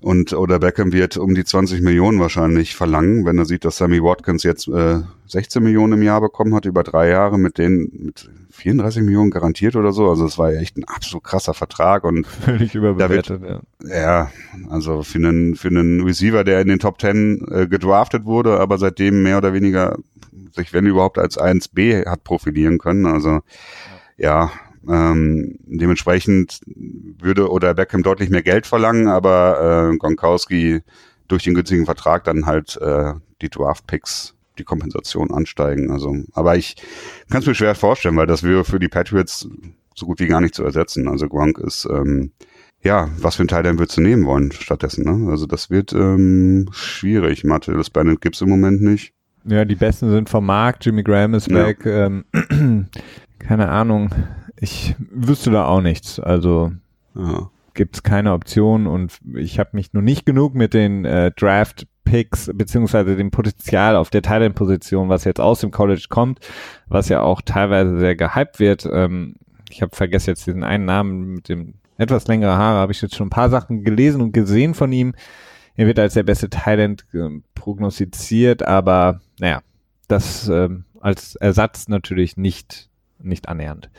[0.00, 4.02] und oder Beckham wird um die 20 Millionen wahrscheinlich verlangen, wenn er sieht, dass Sammy
[4.02, 8.30] Watkins jetzt äh, 16 Millionen im Jahr bekommen hat über drei Jahre mit denen mit
[8.50, 10.08] 34 Millionen garantiert oder so.
[10.08, 13.42] Also es war ja echt ein absolut krasser Vertrag und völlig überbewertet.
[13.42, 14.00] Wird, ja.
[14.00, 14.30] ja,
[14.70, 18.78] also für einen für einen Receiver, der in den Top 10 äh, gedraftet wurde, aber
[18.78, 19.98] seitdem mehr oder weniger
[20.52, 23.06] sich wenn überhaupt als 1B hat profilieren können.
[23.06, 23.40] Also
[24.16, 24.50] ja, ja
[24.88, 26.60] ähm, dementsprechend
[27.20, 30.82] würde oder Beckham deutlich mehr Geld verlangen, aber äh, Gronkowski
[31.28, 35.90] durch den günstigen Vertrag dann halt äh, die Draft Picks die Kompensation ansteigen.
[35.90, 36.76] Also, aber ich
[37.30, 39.48] kann es mir schwer vorstellen, weil das wäre für die Patriots
[39.94, 41.08] so gut wie gar nicht zu ersetzen.
[41.08, 42.32] Also Gronk ist ähm,
[42.82, 45.04] ja, was für ein Teil dann würdest du nehmen wollen stattdessen?
[45.04, 45.30] Ne?
[45.30, 47.44] Also das wird ähm, schwierig.
[47.44, 49.12] Mathe, das Bennett gibt's im Moment nicht.
[49.44, 50.84] Ja, die besten sind vom Markt.
[50.84, 51.66] Jimmy Graham ist ja.
[51.66, 51.84] weg.
[51.86, 52.24] Ähm,
[53.38, 54.10] keine Ahnung.
[54.60, 56.20] Ich wüsste da auch nichts.
[56.20, 56.72] Also
[57.14, 57.50] ja.
[57.74, 61.86] gibt es keine Option und ich habe mich nur nicht genug mit den äh, Draft
[62.04, 66.40] Picks beziehungsweise dem Potenzial auf der Thailand-Position, was jetzt aus dem College kommt,
[66.88, 68.86] was ja auch teilweise sehr gehypt wird.
[68.90, 69.36] Ähm,
[69.70, 73.14] ich habe vergessen jetzt diesen einen Namen mit dem etwas längere Haare, habe ich jetzt
[73.14, 75.14] schon ein paar Sachen gelesen und gesehen von ihm.
[75.76, 79.62] Er wird als der beste Thailand äh, prognostiziert, aber naja,
[80.08, 80.68] das äh,
[81.00, 83.90] als Ersatz natürlich nicht, nicht annähernd.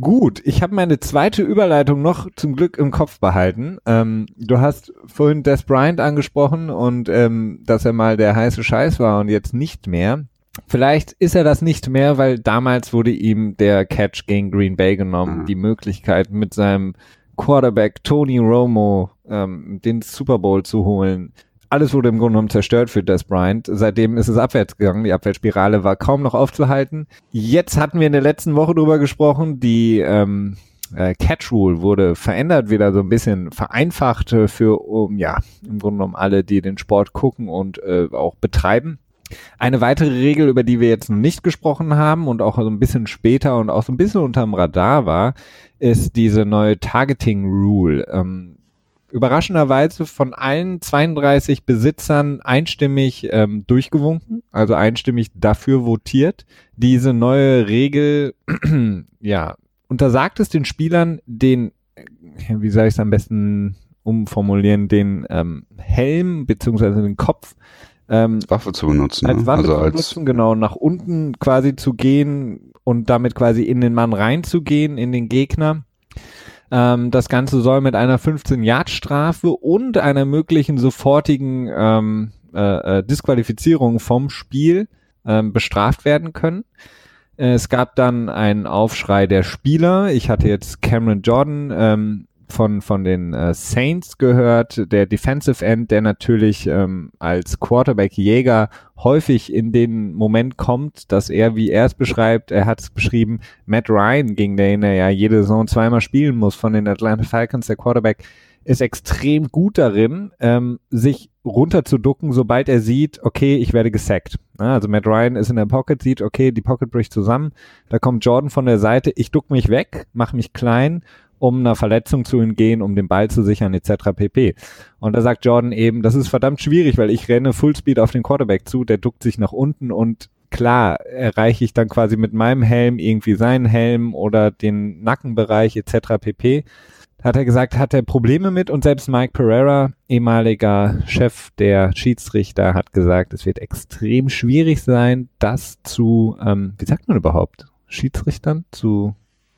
[0.00, 3.78] Gut, ich habe meine zweite Überleitung noch zum Glück im Kopf behalten.
[3.84, 8.98] Ähm, du hast vorhin Des Bryant angesprochen und ähm, dass er mal der heiße Scheiß
[9.00, 10.24] war und jetzt nicht mehr.
[10.66, 14.96] Vielleicht ist er das nicht mehr, weil damals wurde ihm der Catch gegen Green Bay
[14.96, 15.46] genommen, mhm.
[15.46, 16.94] die Möglichkeit mit seinem
[17.36, 21.32] Quarterback Tony Romo ähm, den Super Bowl zu holen
[21.72, 23.66] alles wurde im Grunde genommen zerstört für Des Bryant.
[23.70, 25.04] Seitdem ist es abwärts gegangen.
[25.04, 27.06] Die Abwärtsspirale war kaum noch aufzuhalten.
[27.30, 29.58] Jetzt hatten wir in der letzten Woche drüber gesprochen.
[29.58, 30.58] Die ähm,
[30.94, 35.98] äh, Catch Rule wurde verändert, wieder so ein bisschen vereinfacht für, um, ja, im Grunde
[35.98, 38.98] genommen alle, die den Sport gucken und äh, auch betreiben.
[39.58, 42.80] Eine weitere Regel, über die wir jetzt noch nicht gesprochen haben und auch so ein
[42.80, 45.32] bisschen später und auch so ein bisschen unterm Radar war,
[45.78, 48.06] ist diese neue Targeting Rule.
[48.12, 48.51] Ähm,
[49.12, 56.46] überraschenderweise von allen 32 Besitzern einstimmig ähm, durchgewunken, also einstimmig dafür votiert.
[56.76, 58.34] Diese neue Regel,
[59.20, 59.56] ja,
[59.88, 61.72] untersagt es den Spielern, den,
[62.48, 67.54] wie soll ich es am besten umformulieren, den ähm, Helm beziehungsweise den Kopf
[68.08, 69.26] ähm, Waffe zu benutzen.
[69.26, 69.46] Als ne?
[69.46, 73.94] Waffe also zu benutzen, genau, nach unten quasi zu gehen und damit quasi in den
[73.94, 75.84] Mann reinzugehen, in den Gegner.
[76.72, 84.00] Ähm, das Ganze soll mit einer 15-Yard-Strafe und einer möglichen sofortigen ähm, äh, äh, Disqualifizierung
[84.00, 84.88] vom Spiel
[85.26, 86.64] ähm, bestraft werden können.
[87.36, 90.12] Es gab dann einen Aufschrei der Spieler.
[90.12, 95.90] Ich hatte jetzt Cameron Jordan ähm, von, von den äh, Saints gehört, der Defensive End,
[95.90, 101.94] der natürlich ähm, als Quarterback-Jäger häufig in den Moment kommt, dass er, wie er es
[101.94, 106.36] beschreibt, er hat es beschrieben, Matt Ryan, gegen den er ja jede Saison zweimal spielen
[106.36, 108.24] muss von den Atlanta Falcons, der Quarterback,
[108.64, 114.38] ist extrem gut darin, ähm, sich runterzuducken, sobald er sieht, okay, ich werde gesackt.
[114.58, 117.52] Also Matt Ryan ist in der Pocket, sieht, okay, die Pocket bricht zusammen,
[117.88, 121.02] da kommt Jordan von der Seite, ich duck mich weg, mach mich klein
[121.42, 124.12] um einer Verletzung zu entgehen, um den Ball zu sichern, etc.
[124.14, 124.54] pp.
[125.00, 128.22] Und da sagt Jordan eben, das ist verdammt schwierig, weil ich renne Fullspeed auf den
[128.22, 132.62] Quarterback zu, der duckt sich nach unten und klar erreiche ich dann quasi mit meinem
[132.62, 136.20] Helm irgendwie seinen Helm oder den Nackenbereich etc.
[136.20, 136.64] pp.
[137.24, 142.74] Hat er gesagt, hat er Probleme mit und selbst Mike Pereira, ehemaliger Chef der Schiedsrichter,
[142.74, 148.64] hat gesagt, es wird extrem schwierig sein, das zu, ähm, wie sagt man überhaupt, Schiedsrichtern
[148.70, 149.16] zu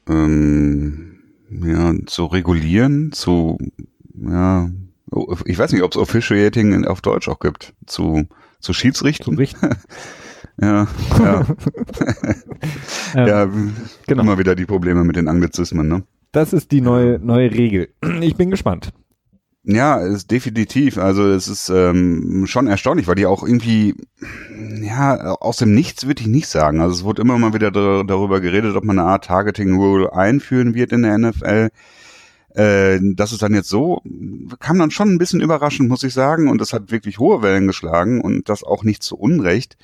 [0.08, 1.13] ähm
[1.50, 3.58] ja, zu regulieren, zu,
[4.14, 4.70] ja,
[5.44, 8.26] ich weiß nicht, ob es Officiating auf Deutsch auch gibt, zu,
[8.60, 9.36] zu Schiedsrichten.
[9.36, 9.42] Zu
[10.60, 10.86] ja,
[13.14, 13.26] ja.
[13.26, 13.50] ja,
[14.06, 14.22] genau.
[14.22, 16.02] immer wieder die Probleme mit den Anglizismen, ne?
[16.32, 17.90] Das ist die neue, neue Regel.
[18.20, 18.92] Ich bin gespannt.
[19.66, 20.98] Ja, ist definitiv.
[20.98, 23.94] Also es ist ähm, schon erstaunlich, weil die auch irgendwie,
[24.82, 26.80] ja, aus dem Nichts würde ich nicht sagen.
[26.80, 30.74] Also es wurde immer mal wieder darüber geredet, ob man eine Art Targeting Rule einführen
[30.74, 31.70] wird in der NFL.
[32.54, 34.02] Äh, das ist dann jetzt so,
[34.60, 36.48] kam dann schon ein bisschen überraschend, muss ich sagen.
[36.48, 39.78] Und es hat wirklich hohe Wellen geschlagen und das auch nicht zu Unrecht.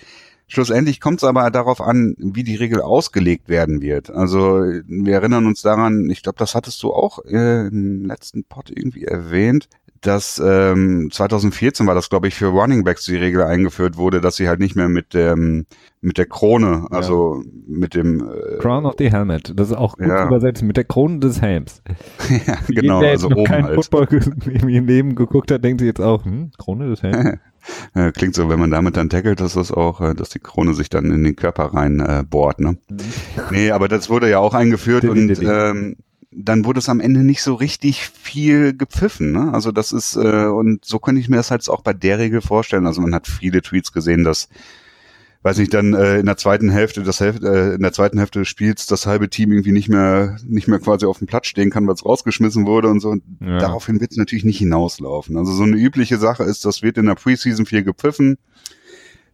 [0.53, 4.11] Schlussendlich kommt es aber darauf an, wie die Regel ausgelegt werden wird.
[4.11, 8.69] Also wir erinnern uns daran, ich glaube, das hattest du auch äh, im letzten Pod
[8.69, 9.69] irgendwie erwähnt,
[10.01, 14.35] dass ähm, 2014 war das, glaube ich, für Running Backs die Regel eingeführt wurde, dass
[14.35, 15.67] sie halt nicht mehr mit dem
[16.01, 17.51] mit der Krone, also ja.
[17.69, 20.27] mit dem äh, Crown of the Helmet, das ist auch gut ja.
[20.27, 21.83] übersetzt, mit der Krone des Helms.
[22.47, 23.75] ja, genau, Jeder, also oben halt.
[23.75, 24.09] Football
[24.69, 27.39] im Leben geguckt hat, denkt sich jetzt auch, hm, Krone des Helms.
[27.95, 30.75] Ja, klingt so, wenn man damit dann tackelt, dass das auch, äh, dass die Krone
[30.75, 32.79] sich dann in den Körper rein äh, bohrt, ne?
[32.89, 32.99] Mhm.
[33.51, 35.97] Nee, aber das wurde ja auch eingeführt und ähm,
[36.33, 39.33] dann wurde es am Ende nicht so richtig viel gepfiffen.
[39.33, 39.53] Ne?
[39.53, 42.41] Also das ist, äh, und so könnte ich mir das halt auch bei der Regel
[42.41, 42.87] vorstellen.
[42.87, 44.49] Also man hat viele Tweets gesehen, dass
[45.43, 48.41] weiß nicht, dann äh, in der zweiten Hälfte, das Hälfte, äh, in der zweiten Hälfte
[48.41, 51.71] des Spiels das halbe Team irgendwie nicht mehr, nicht mehr quasi auf dem Platz stehen
[51.71, 53.11] kann, weil es rausgeschmissen wurde und so.
[53.11, 53.59] Und ja.
[53.59, 55.37] daraufhin wird es natürlich nicht hinauslaufen.
[55.37, 58.37] Also so eine übliche Sache ist, das wird in der Preseason viel gepfiffen,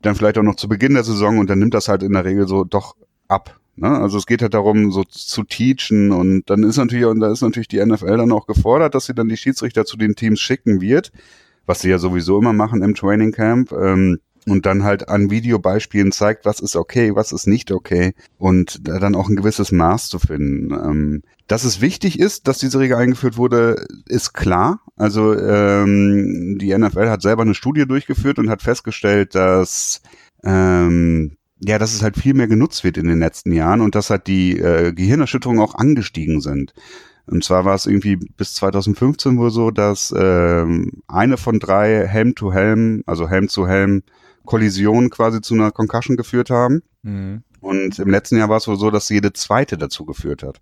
[0.02, 2.24] dann vielleicht auch noch zu Beginn der Saison und dann nimmt das halt in der
[2.24, 2.94] Regel so doch
[3.26, 3.58] ab.
[3.74, 3.88] Ne?
[3.88, 7.42] Also es geht halt darum, so zu teachen und dann ist natürlich, und da ist
[7.42, 10.80] natürlich die NFL dann auch gefordert, dass sie dann die Schiedsrichter zu den Teams schicken
[10.80, 11.10] wird,
[11.66, 13.72] was sie ja sowieso immer machen im Training Camp.
[13.72, 18.86] Ähm, und dann halt an Videobeispielen zeigt, was ist okay, was ist nicht okay und
[18.88, 20.72] da dann auch ein gewisses Maß zu finden.
[20.72, 24.80] Ähm, dass es wichtig ist, dass diese Regel eingeführt wurde, ist klar.
[24.96, 30.00] Also ähm, die NFL hat selber eine Studie durchgeführt und hat festgestellt, dass
[30.44, 34.10] ähm, ja, dass es halt viel mehr genutzt wird in den letzten Jahren und dass
[34.10, 36.74] halt die äh, Gehirnerschütterungen auch angestiegen sind.
[37.26, 43.02] Und zwar war es irgendwie bis 2015 wohl so, dass ähm, eine von drei Helm-to-Helm,
[43.06, 44.02] also Helm-zu-Helm
[44.46, 46.82] Kollisionen quasi zu einer Concussion geführt haben.
[47.02, 47.42] Mhm.
[47.60, 50.60] Und im letzten Jahr war es wohl so, dass jede zweite dazu geführt hat.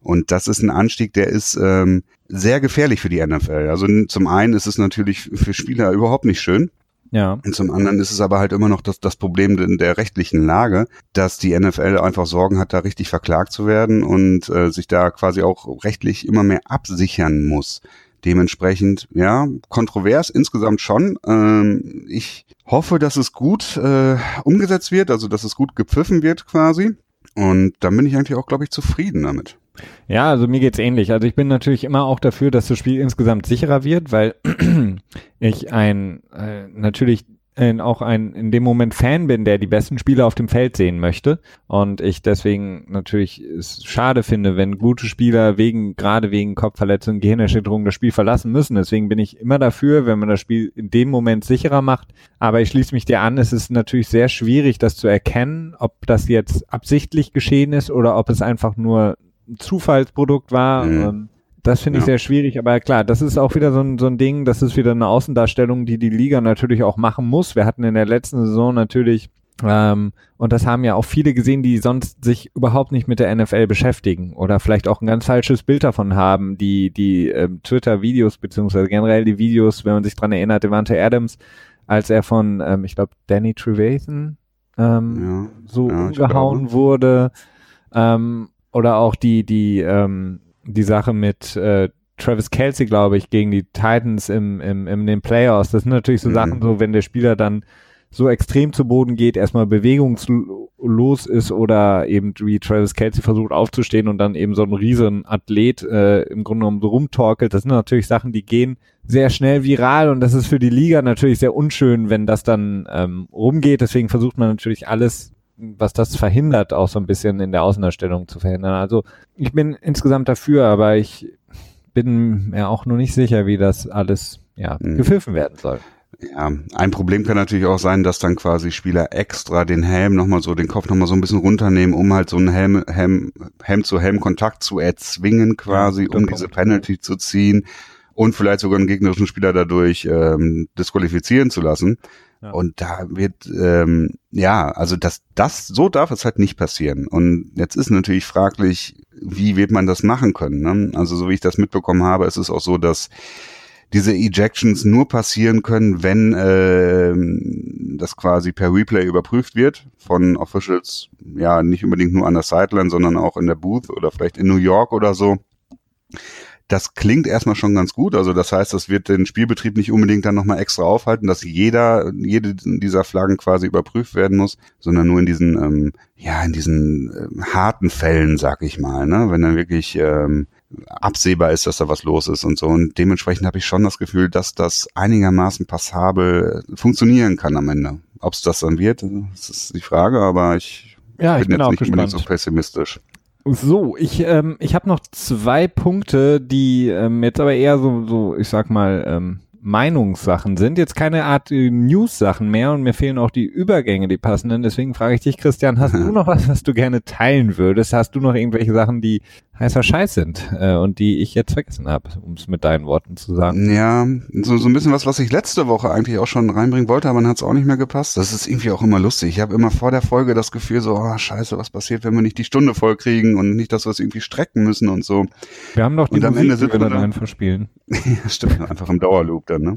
[0.00, 3.68] Und das ist ein Anstieg, der ist ähm, sehr gefährlich für die NFL.
[3.68, 6.70] Also zum einen ist es natürlich für Spieler überhaupt nicht schön,
[7.12, 7.38] ja.
[7.44, 10.44] Und zum anderen ist es aber halt immer noch das, das Problem in der rechtlichen
[10.44, 14.86] Lage, dass die NFL einfach Sorgen hat, da richtig verklagt zu werden und äh, sich
[14.86, 17.80] da quasi auch rechtlich immer mehr absichern muss.
[18.24, 21.18] Dementsprechend, ja, kontrovers insgesamt schon.
[21.26, 26.46] Ähm, ich hoffe, dass es gut äh, umgesetzt wird, also dass es gut gepfiffen wird
[26.46, 26.96] quasi.
[27.34, 29.56] Und dann bin ich eigentlich auch, glaube ich, zufrieden damit.
[30.08, 31.12] Ja, also mir geht's ähnlich.
[31.12, 34.34] Also ich bin natürlich immer auch dafür, dass das Spiel insgesamt sicherer wird, weil
[35.38, 37.24] ich ein äh, natürlich
[37.60, 40.76] äh, auch ein in dem Moment Fan bin, der die besten Spieler auf dem Feld
[40.76, 46.54] sehen möchte und ich deswegen natürlich es schade finde, wenn gute Spieler wegen gerade wegen
[46.54, 48.76] Kopfverletzungen, Gehirnerschütterungen das Spiel verlassen müssen.
[48.76, 52.08] Deswegen bin ich immer dafür, wenn man das Spiel in dem Moment sicherer macht.
[52.38, 56.06] Aber ich schließe mich dir an, es ist natürlich sehr schwierig, das zu erkennen, ob
[56.06, 59.16] das jetzt absichtlich geschehen ist oder ob es einfach nur
[59.48, 60.84] ein Zufallsprodukt war.
[60.84, 61.29] Mhm.
[61.62, 62.06] Das finde ich ja.
[62.06, 64.76] sehr schwierig, aber klar, das ist auch wieder so ein, so ein Ding, das ist
[64.76, 67.56] wieder eine Außendarstellung, die die Liga natürlich auch machen muss.
[67.56, 69.30] Wir hatten in der letzten Saison natürlich,
[69.62, 73.34] ähm, und das haben ja auch viele gesehen, die sonst sich überhaupt nicht mit der
[73.34, 78.38] NFL beschäftigen oder vielleicht auch ein ganz falsches Bild davon haben, die, die ähm, Twitter-Videos,
[78.38, 81.36] beziehungsweise generell die Videos, wenn man sich dran erinnert, Devante Adams,
[81.86, 84.38] als er von, ähm, ich glaube, Danny Trevathan
[84.78, 87.32] ähm, ja, so ja, umgehauen wurde,
[87.92, 90.40] ähm, oder auch die, die, ähm,
[90.72, 95.22] die Sache mit äh, Travis Kelsey, glaube ich, gegen die Titans im, im, in den
[95.22, 95.70] Playoffs.
[95.70, 96.34] Das sind natürlich so mhm.
[96.34, 97.64] Sachen, so wenn der Spieler dann
[98.12, 104.08] so extrem zu Boden geht, erstmal bewegungslos ist oder eben wie Travis Kelsey versucht aufzustehen
[104.08, 107.54] und dann eben so ein riesen Athlet äh, im Grunde genommen so rumtorkelt.
[107.54, 111.02] Das sind natürlich Sachen, die gehen sehr schnell viral und das ist für die Liga
[111.02, 113.80] natürlich sehr unschön, wenn das dann ähm, rumgeht.
[113.80, 115.32] Deswegen versucht man natürlich alles
[115.78, 118.74] was das verhindert, auch so ein bisschen in der Außenerstellung zu verhindern.
[118.74, 119.04] Also
[119.36, 121.32] ich bin insgesamt dafür, aber ich
[121.94, 124.96] bin mir auch nur nicht sicher, wie das alles ja, mhm.
[124.96, 125.80] gepfiffen werden soll.
[126.18, 130.42] Ja, ein Problem kann natürlich auch sein, dass dann quasi Spieler extra den Helm nochmal
[130.42, 133.32] so, den Kopf nochmal so ein bisschen runternehmen, um halt so einen Helm, Helm,
[133.62, 137.64] Helm zu Helm Kontakt zu erzwingen quasi, um diese Penalty zu ziehen
[138.12, 141.96] und vielleicht sogar einen gegnerischen Spieler dadurch ähm, disqualifizieren zu lassen.
[142.52, 147.06] Und da wird, ähm, ja, also das, das, so darf es halt nicht passieren.
[147.06, 150.60] Und jetzt ist natürlich fraglich, wie wird man das machen können?
[150.60, 150.98] Ne?
[150.98, 153.10] Also so wie ich das mitbekommen habe, ist es auch so, dass
[153.92, 157.12] diese Ejections nur passieren können, wenn äh,
[157.98, 162.88] das quasi per Replay überprüft wird von Officials, ja, nicht unbedingt nur an der Sideline,
[162.88, 165.38] sondern auch in der Booth oder vielleicht in New York oder so.
[166.70, 168.14] Das klingt erstmal schon ganz gut.
[168.14, 172.12] Also das heißt, das wird den Spielbetrieb nicht unbedingt dann nochmal extra aufhalten, dass jeder,
[172.14, 177.10] jede dieser Flaggen quasi überprüft werden muss, sondern nur in diesen, ähm, ja, in diesen
[177.10, 179.32] äh, harten Fällen, sag ich mal, ne?
[179.32, 180.46] Wenn dann wirklich ähm,
[180.86, 182.68] absehbar ist, dass da was los ist und so.
[182.68, 187.98] Und dementsprechend habe ich schon das Gefühl, dass das einigermaßen passabel funktionieren kann am Ende.
[188.20, 191.66] Ob es das dann wird, das ist die Frage, aber ich, ja, ich bin, bin
[191.66, 193.00] jetzt nicht unbedingt so pessimistisch.
[193.44, 198.36] So, ich, ähm, ich habe noch zwei Punkte, die ähm, jetzt aber eher so, so
[198.36, 200.78] ich sag mal, ähm, Meinungssachen sind.
[200.78, 204.62] Jetzt keine Art äh, News-Sachen mehr und mir fehlen auch die Übergänge, die passenden.
[204.62, 207.92] Deswegen frage ich dich, Christian, hast du noch was, was du gerne teilen würdest?
[207.92, 209.22] Hast du noch irgendwelche Sachen, die
[209.60, 213.16] heißer Scheiß sind äh, und die ich jetzt vergessen habe, um es mit deinen Worten
[213.16, 213.72] zu sagen.
[213.72, 214.06] Ja,
[214.42, 217.20] so, so ein bisschen was, was ich letzte Woche eigentlich auch schon reinbringen wollte, aber
[217.20, 218.16] dann hat es auch nicht mehr gepasst.
[218.16, 219.28] Das ist irgendwie auch immer lustig.
[219.28, 222.22] Ich habe immer vor der Folge das Gefühl so, oh, scheiße, was passiert, wenn wir
[222.22, 225.26] nicht die Stunde voll kriegen und nicht, dass wir es irgendwie strecken müssen und so.
[225.74, 227.68] Wir haben doch die und am Ende die wir dann einfach spielen.
[227.86, 229.74] ja, stimmt, einfach im Dauerloop dann, ne?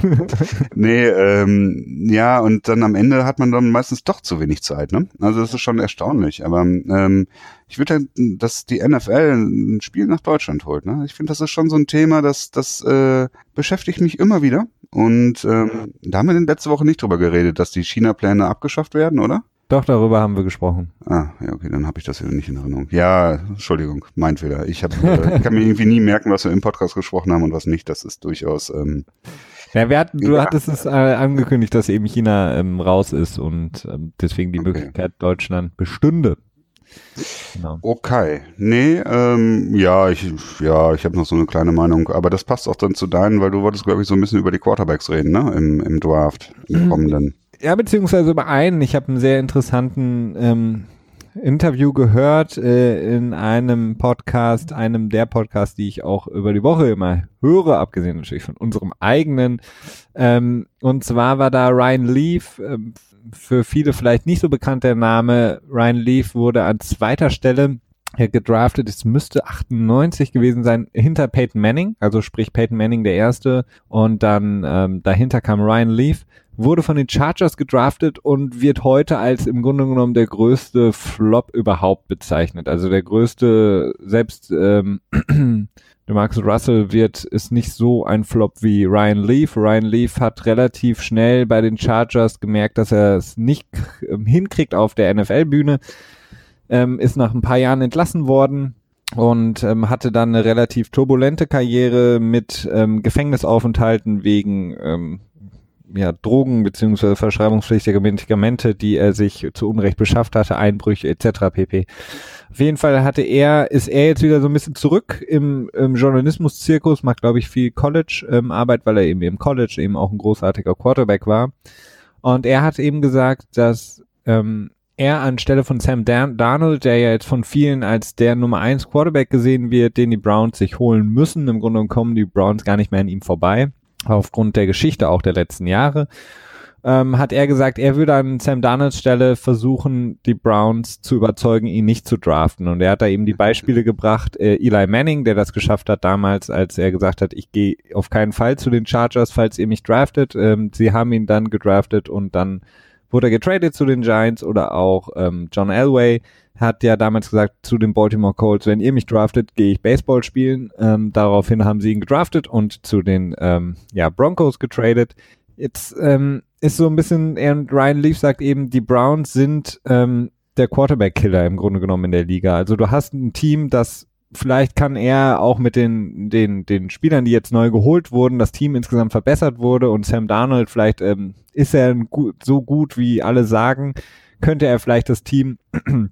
[0.75, 4.91] nee, ähm, ja, und dann am Ende hat man dann meistens doch zu wenig Zeit,
[4.91, 5.07] ne?
[5.19, 6.45] Also das ist schon erstaunlich.
[6.45, 7.27] Aber ähm,
[7.73, 10.85] ich würde, halt, dass die NFL ein Spiel nach Deutschland holt.
[10.85, 11.01] Ne?
[11.05, 14.67] Ich finde, das ist schon so ein Thema, das, das äh, beschäftigt mich immer wieder.
[14.91, 18.93] Und ähm, da haben wir in letzte Woche nicht drüber geredet, dass die China-Pläne abgeschafft
[18.93, 19.43] werden, oder?
[19.69, 20.91] Doch, darüber haben wir gesprochen.
[21.03, 22.89] Ah, ja, okay, dann habe ich das wieder nicht in Erinnerung.
[22.91, 24.67] Ja, Entschuldigung, mein Fehler.
[24.67, 27.53] Ich, hab, äh, kann mir irgendwie nie merken, was wir im Podcast gesprochen haben und
[27.53, 27.89] was nicht.
[27.89, 28.69] Das ist durchaus.
[28.69, 29.05] Ähm,
[29.73, 30.43] ja, wir hatten, du ja.
[30.43, 34.67] hattest es äh, angekündigt, dass eben China ähm, raus ist und ähm, deswegen die okay.
[34.67, 36.37] Möglichkeit Deutschland bestünde.
[37.55, 37.79] Genau.
[37.81, 38.41] Okay.
[38.57, 42.67] Nee, ähm, ja, ich, ja, ich habe noch so eine kleine Meinung, aber das passt
[42.67, 45.09] auch dann zu deinen, weil du wolltest, glaube ich, so ein bisschen über die Quarterbacks
[45.09, 45.53] reden, ne?
[45.55, 46.89] Im, im Draft, im mhm.
[46.89, 47.35] kommenden.
[47.61, 48.81] Ja, beziehungsweise über einen.
[48.81, 50.83] Ich habe einen sehr interessanten ähm,
[51.41, 56.89] Interview gehört äh, in einem Podcast, einem der Podcasts, die ich auch über die Woche
[56.89, 59.61] immer höre, abgesehen natürlich von unserem eigenen.
[60.13, 62.93] Ähm, und zwar war da Ryan Leaf, ähm,
[63.31, 65.61] für viele vielleicht nicht so bekannt der Name.
[65.69, 67.79] Ryan Leaf wurde an zweiter Stelle
[68.17, 68.89] gedraftet.
[68.89, 73.65] Es müsste 98 gewesen sein, hinter Peyton Manning, also sprich Peyton Manning der Erste.
[73.87, 79.17] Und dann ähm, dahinter kam Ryan Leaf, wurde von den Chargers gedraftet und wird heute
[79.17, 82.67] als im Grunde genommen der größte Flop überhaupt bezeichnet.
[82.67, 85.01] Also der größte, selbst ähm,
[86.07, 89.55] Marcus Russell wird, ist nicht so ein Flop wie Ryan Leaf.
[89.55, 93.67] Ryan Leaf hat relativ schnell bei den Chargers gemerkt, dass er es nicht
[94.25, 95.79] hinkriegt auf der NFL-Bühne,
[96.69, 98.75] ähm, ist nach ein paar Jahren entlassen worden,
[99.15, 105.19] und ähm, hatte dann eine relativ turbulente Karriere mit ähm, Gefängnisaufenthalten wegen ähm,
[105.95, 111.51] ja, Drogen beziehungsweise verschreibungspflichtige Medikamente, die er sich zu Unrecht beschafft hatte, Einbrüche etc.
[111.53, 111.85] pp.
[112.51, 115.95] Auf jeden Fall hatte er, ist er jetzt wieder so ein bisschen zurück im, im
[115.95, 120.17] Journalismus-Zirkus, macht glaube ich viel College-Arbeit, ähm, weil er eben im College eben auch ein
[120.17, 121.51] großartiger Quarterback war.
[122.21, 127.11] Und er hat eben gesagt, dass ähm, er anstelle von Sam Dan Darnold, der ja
[127.11, 131.07] jetzt von vielen als der Nummer 1 Quarterback gesehen wird, den die Browns sich holen
[131.09, 133.71] müssen, im Grunde kommen die Browns gar nicht mehr an ihm vorbei
[134.05, 136.07] aufgrund der Geschichte auch der letzten Jahre,
[136.85, 141.67] ähm, hat er gesagt, er würde an Sam Darnolds Stelle versuchen, die Browns zu überzeugen,
[141.67, 142.67] ihn nicht zu draften.
[142.67, 146.03] Und er hat da eben die Beispiele gebracht, äh, Eli Manning, der das geschafft hat
[146.03, 149.67] damals, als er gesagt hat, ich gehe auf keinen Fall zu den Chargers, falls ihr
[149.67, 150.35] mich draftet.
[150.35, 152.61] Ähm, sie haben ihn dann gedraftet und dann
[153.13, 156.21] wurde er getradet zu den Giants oder auch ähm, John Elway
[156.55, 160.23] hat ja damals gesagt zu den Baltimore Colts, wenn ihr mich draftet, gehe ich Baseball
[160.23, 160.69] spielen.
[160.77, 165.15] Ähm, daraufhin haben sie ihn gedraftet und zu den ähm, ja, Broncos getradet.
[165.55, 170.31] Jetzt ähm, ist so ein bisschen, und Ryan Leaf sagt eben, die Browns sind ähm,
[170.57, 172.55] der Quarterback-Killer im Grunde genommen in der Liga.
[172.55, 174.07] Also du hast ein Team, das
[174.37, 178.51] vielleicht kann er auch mit den, den, den Spielern, die jetzt neu geholt wurden, das
[178.51, 181.95] Team insgesamt verbessert wurde und Sam Darnold, vielleicht ähm, ist er
[182.43, 183.93] so gut, wie alle sagen,
[184.41, 185.57] könnte er vielleicht das Team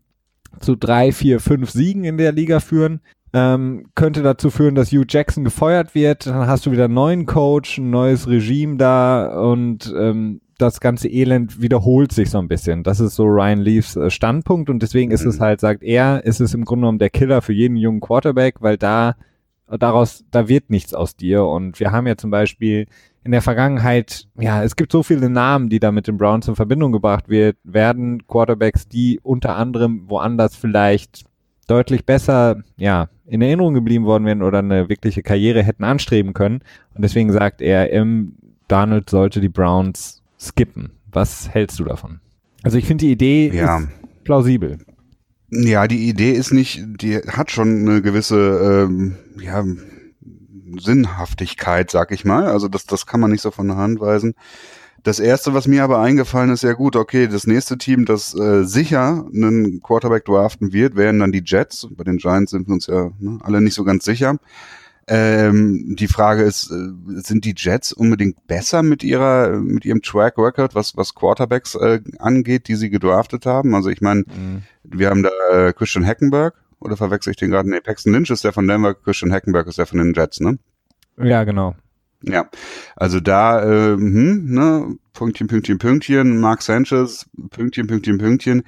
[0.59, 3.01] zu drei, vier, fünf Siegen in der Liga führen.
[3.33, 6.27] Ähm, könnte dazu führen, dass Hugh Jackson gefeuert wird.
[6.27, 11.07] Dann hast du wieder einen neuen Coach, ein neues Regime da und ähm, das ganze
[11.07, 12.83] Elend wiederholt sich so ein bisschen.
[12.83, 15.15] Das ist so Ryan Leaves äh, Standpunkt und deswegen mhm.
[15.15, 15.43] ist es mhm.
[15.43, 18.77] halt, sagt er, ist es im Grunde genommen der Killer für jeden jungen Quarterback, weil
[18.77, 19.15] da
[19.77, 21.45] daraus, da wird nichts aus dir.
[21.45, 22.87] Und wir haben ja zum Beispiel
[23.23, 26.55] in der Vergangenheit, ja, es gibt so viele Namen, die da mit den Browns in
[26.55, 31.25] Verbindung gebracht wird, werden Quarterbacks, die unter anderem woanders vielleicht
[31.67, 36.61] deutlich besser, ja, in Erinnerung geblieben worden wären oder eine wirkliche Karriere hätten anstreben können.
[36.95, 38.35] Und deswegen sagt er, im
[38.67, 40.91] Donald sollte die Browns skippen.
[41.11, 42.19] Was hältst du davon?
[42.63, 43.83] Also ich finde die Idee ja.
[44.23, 44.79] plausibel.
[45.49, 49.63] Ja, die Idee ist nicht, die hat schon eine gewisse, ähm, ja,
[50.79, 52.47] Sinnhaftigkeit, sag ich mal.
[52.47, 54.33] Also das, das kann man nicht so von der Hand weisen.
[55.03, 58.63] Das erste, was mir aber eingefallen ist, ja gut, okay, das nächste Team, das äh,
[58.63, 61.87] sicher einen Quarterback draften wird, wären dann die Jets.
[61.91, 64.37] Bei den Giants sind wir uns ja ne, alle nicht so ganz sicher.
[65.13, 66.87] Ähm, die Frage ist, äh,
[67.21, 71.99] sind die Jets unbedingt besser mit ihrer, mit ihrem Track Record, was, was Quarterbacks äh,
[72.17, 73.75] angeht, die sie gedraftet haben?
[73.75, 74.63] Also ich meine, mhm.
[74.83, 77.69] wir haben da äh, Christian Hackenberg, oder verwechsel ich den gerade?
[77.69, 80.59] Nee, Paxton Lynch ist der von Denver, Christian Hackenberg ist der von den Jets, ne?
[81.17, 81.75] Ja, genau.
[82.23, 82.49] Ja,
[82.95, 88.63] also da, äh, hm, ne, Pünktchen, Pünktchen, Pünktchen, Mark Sanchez, Pünktchen, Pünktchen, Pünktchen.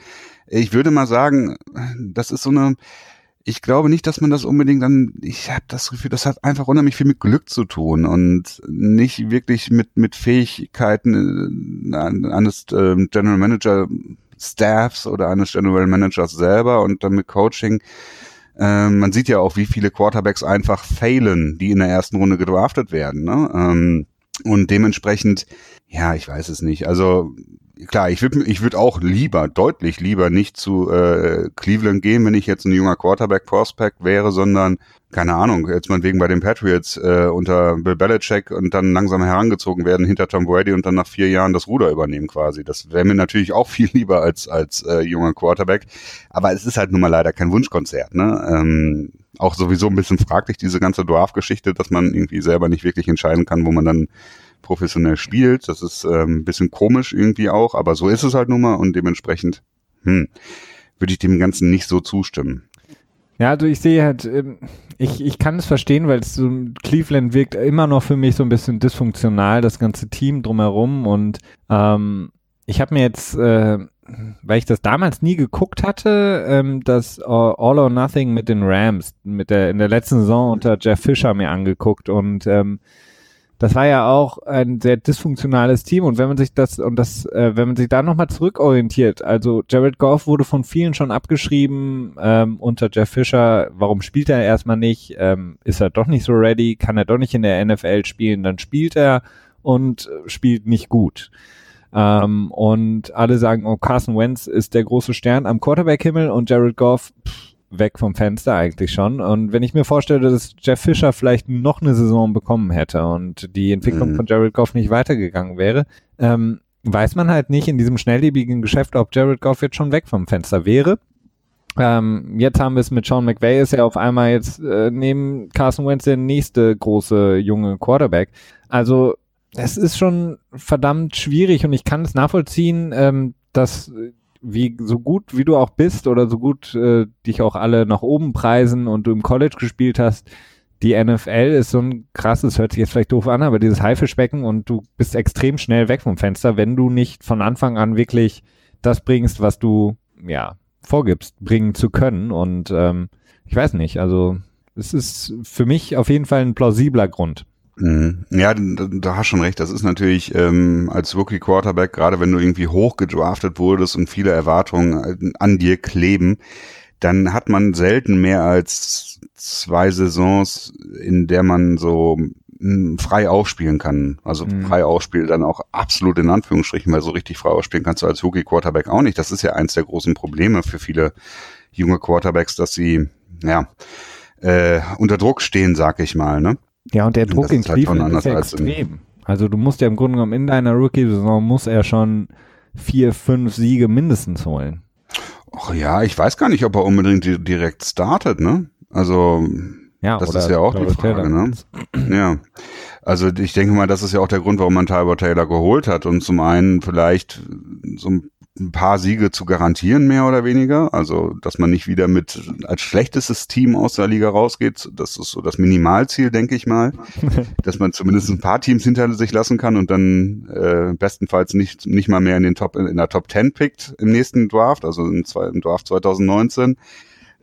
[0.47, 1.55] Ich würde mal sagen,
[1.97, 2.75] das ist so eine,
[3.45, 6.67] ich glaube nicht, dass man das unbedingt dann, ich habe das Gefühl, das hat einfach
[6.67, 12.95] unheimlich viel mit Glück zu tun und nicht wirklich mit, mit Fähigkeiten äh, eines äh,
[13.07, 13.87] General Manager
[14.39, 17.81] Staffs oder eines General Managers selber und dann mit Coaching.
[18.57, 22.37] Ähm, man sieht ja auch, wie viele Quarterbacks einfach failen, die in der ersten Runde
[22.37, 23.23] gedraftet werden.
[23.23, 23.49] Ne?
[23.53, 24.05] Ähm,
[24.43, 25.45] und dementsprechend,
[25.87, 26.87] ja, ich weiß es nicht.
[26.87, 27.35] Also
[27.88, 32.34] klar, ich würde ich würd auch lieber, deutlich lieber nicht zu äh, Cleveland gehen, wenn
[32.34, 34.78] ich jetzt ein junger Quarterback-Prospect wäre, sondern
[35.11, 39.24] keine Ahnung, jetzt mal wegen bei den Patriots äh, unter Bill Belichick und dann langsam
[39.24, 42.63] herangezogen werden hinter Tom Brady und dann nach vier Jahren das Ruder übernehmen quasi.
[42.63, 45.86] Das wäre mir natürlich auch viel lieber als als äh, junger Quarterback.
[46.30, 48.15] Aber es ist halt nun mal leider kein Wunschkonzert.
[48.15, 48.43] Ne?
[48.49, 53.07] Ähm, auch sowieso ein bisschen fraglich diese ganze Draft-Geschichte, dass man irgendwie selber nicht wirklich
[53.07, 54.07] entscheiden kann, wo man dann
[54.64, 55.70] professionell spielt.
[55.70, 58.74] Das ist ähm, ein bisschen komisch irgendwie auch, aber so ist es halt nun mal
[58.74, 59.61] und dementsprechend
[60.01, 60.30] hm,
[60.97, 62.64] würde ich dem Ganzen nicht so zustimmen.
[63.38, 64.57] Ja, also ich sehe halt, ähm,
[64.97, 66.49] ich, ich kann es verstehen, weil es so,
[66.82, 71.39] Cleveland wirkt immer noch für mich so ein bisschen dysfunktional, das ganze Team drumherum und
[71.70, 72.32] ähm,
[72.66, 73.80] ich habe mir jetzt, äh,
[74.41, 79.14] weil ich das damals nie geguckt hatte, ähm, das All or Nothing mit den Rams,
[79.24, 82.80] mit der in der letzten Saison unter Jeff Fisher mir angeguckt und ähm,
[83.64, 87.26] das war ja auch ein sehr dysfunktionales Team und wenn man sich das und das,
[87.28, 92.14] äh, wenn man sich da nochmal zurückorientiert, also Jared Goff wurde von vielen schon abgeschrieben
[92.20, 96.34] ähm, unter Jeff Fisher, warum spielt er erstmal nicht, ähm, ist er doch nicht so
[96.34, 99.22] ready, kann er doch nicht in der NFL spielen, dann spielt er
[99.61, 101.32] und spielt nicht gut.
[101.93, 106.76] Ähm, und alle sagen, oh, Carson Wentz ist der große Stern am Quarterback-Himmel und Jared
[106.76, 109.21] Goff, pff, weg vom Fenster eigentlich schon.
[109.21, 113.55] Und wenn ich mir vorstelle, dass Jeff Fischer vielleicht noch eine Saison bekommen hätte und
[113.55, 114.15] die Entwicklung mhm.
[114.15, 115.86] von Jared Goff nicht weitergegangen wäre,
[116.19, 120.07] ähm, weiß man halt nicht in diesem schnelllebigen Geschäft, ob Jared Goff jetzt schon weg
[120.07, 120.99] vom Fenster wäre.
[121.78, 125.49] Ähm, jetzt haben wir es mit Sean McVay, ist ja auf einmal jetzt äh, neben
[125.49, 128.30] Carson Wentz der nächste große junge Quarterback.
[128.69, 129.15] Also
[129.55, 133.91] es ist schon verdammt schwierig und ich kann es nachvollziehen, ähm, dass
[134.43, 138.01] wie so gut wie du auch bist oder so gut äh, dich auch alle nach
[138.01, 140.29] oben preisen und du im College gespielt hast,
[140.83, 144.43] die NFL ist so ein krasses, hört sich jetzt vielleicht doof an, aber dieses Haifischbecken
[144.43, 148.43] und du bist extrem schnell weg vom Fenster, wenn du nicht von Anfang an wirklich
[148.81, 149.95] das bringst, was du
[150.27, 152.31] ja vorgibst, bringen zu können.
[152.31, 153.09] Und ähm,
[153.45, 154.37] ich weiß nicht, also
[154.75, 157.45] es ist für mich auf jeden Fall ein plausibler Grund.
[157.76, 158.26] Mhm.
[158.30, 159.59] Ja, da, hast schon recht.
[159.59, 164.09] Das ist natürlich ähm, als Rookie Quarterback, gerade wenn du irgendwie hoch gedraftet wurdest und
[164.09, 166.38] viele Erwartungen an dir kleben,
[166.99, 172.17] dann hat man selten mehr als zwei Saisons, in der man so
[172.59, 174.19] hm, frei aufspielen kann.
[174.24, 174.67] Also mhm.
[174.67, 178.24] frei aufspielen dann auch absolut in Anführungsstrichen, weil so richtig frei aufspielen kannst du als
[178.24, 179.17] Rookie Quarterback auch nicht.
[179.17, 181.13] Das ist ja eins der großen Probleme für viele
[181.71, 183.09] junge Quarterbacks, dass sie
[183.43, 183.67] ja
[184.41, 186.39] äh, unter Druck stehen, sag ich mal.
[186.39, 186.57] Ne?
[186.91, 188.99] Ja, und der Druck in halt Cleveland ist ja extrem.
[189.25, 192.27] Also du musst ja im Grunde genommen in deiner Rookie-Saison muss er schon
[192.75, 194.81] vier, fünf Siege mindestens holen.
[195.55, 198.69] Ach ja, ich weiß gar nicht, ob er unbedingt direkt startet, ne?
[198.89, 199.47] Also
[200.01, 201.51] ja, das ist ja auch die Frage, ne?
[202.09, 202.38] Ja.
[203.01, 205.88] Also ich denke mal, das ist ja auch der Grund, warum man Tyler Taylor geholt
[205.88, 206.05] hat.
[206.05, 207.41] Und zum einen vielleicht
[207.95, 208.29] so ein
[208.59, 210.93] ein paar Siege zu garantieren, mehr oder weniger.
[210.93, 214.89] Also, dass man nicht wieder mit als schlechtestes Team aus der Liga rausgeht.
[214.93, 216.93] Das ist so das Minimalziel, denke ich mal.
[217.63, 221.87] dass man zumindest ein paar Teams hinter sich lassen kann und dann äh, bestenfalls nicht,
[221.87, 225.03] nicht mal mehr in den Top, in der Top 10 pickt im nächsten Draft, also
[225.03, 225.23] im,
[225.53, 226.77] im Draft 2019.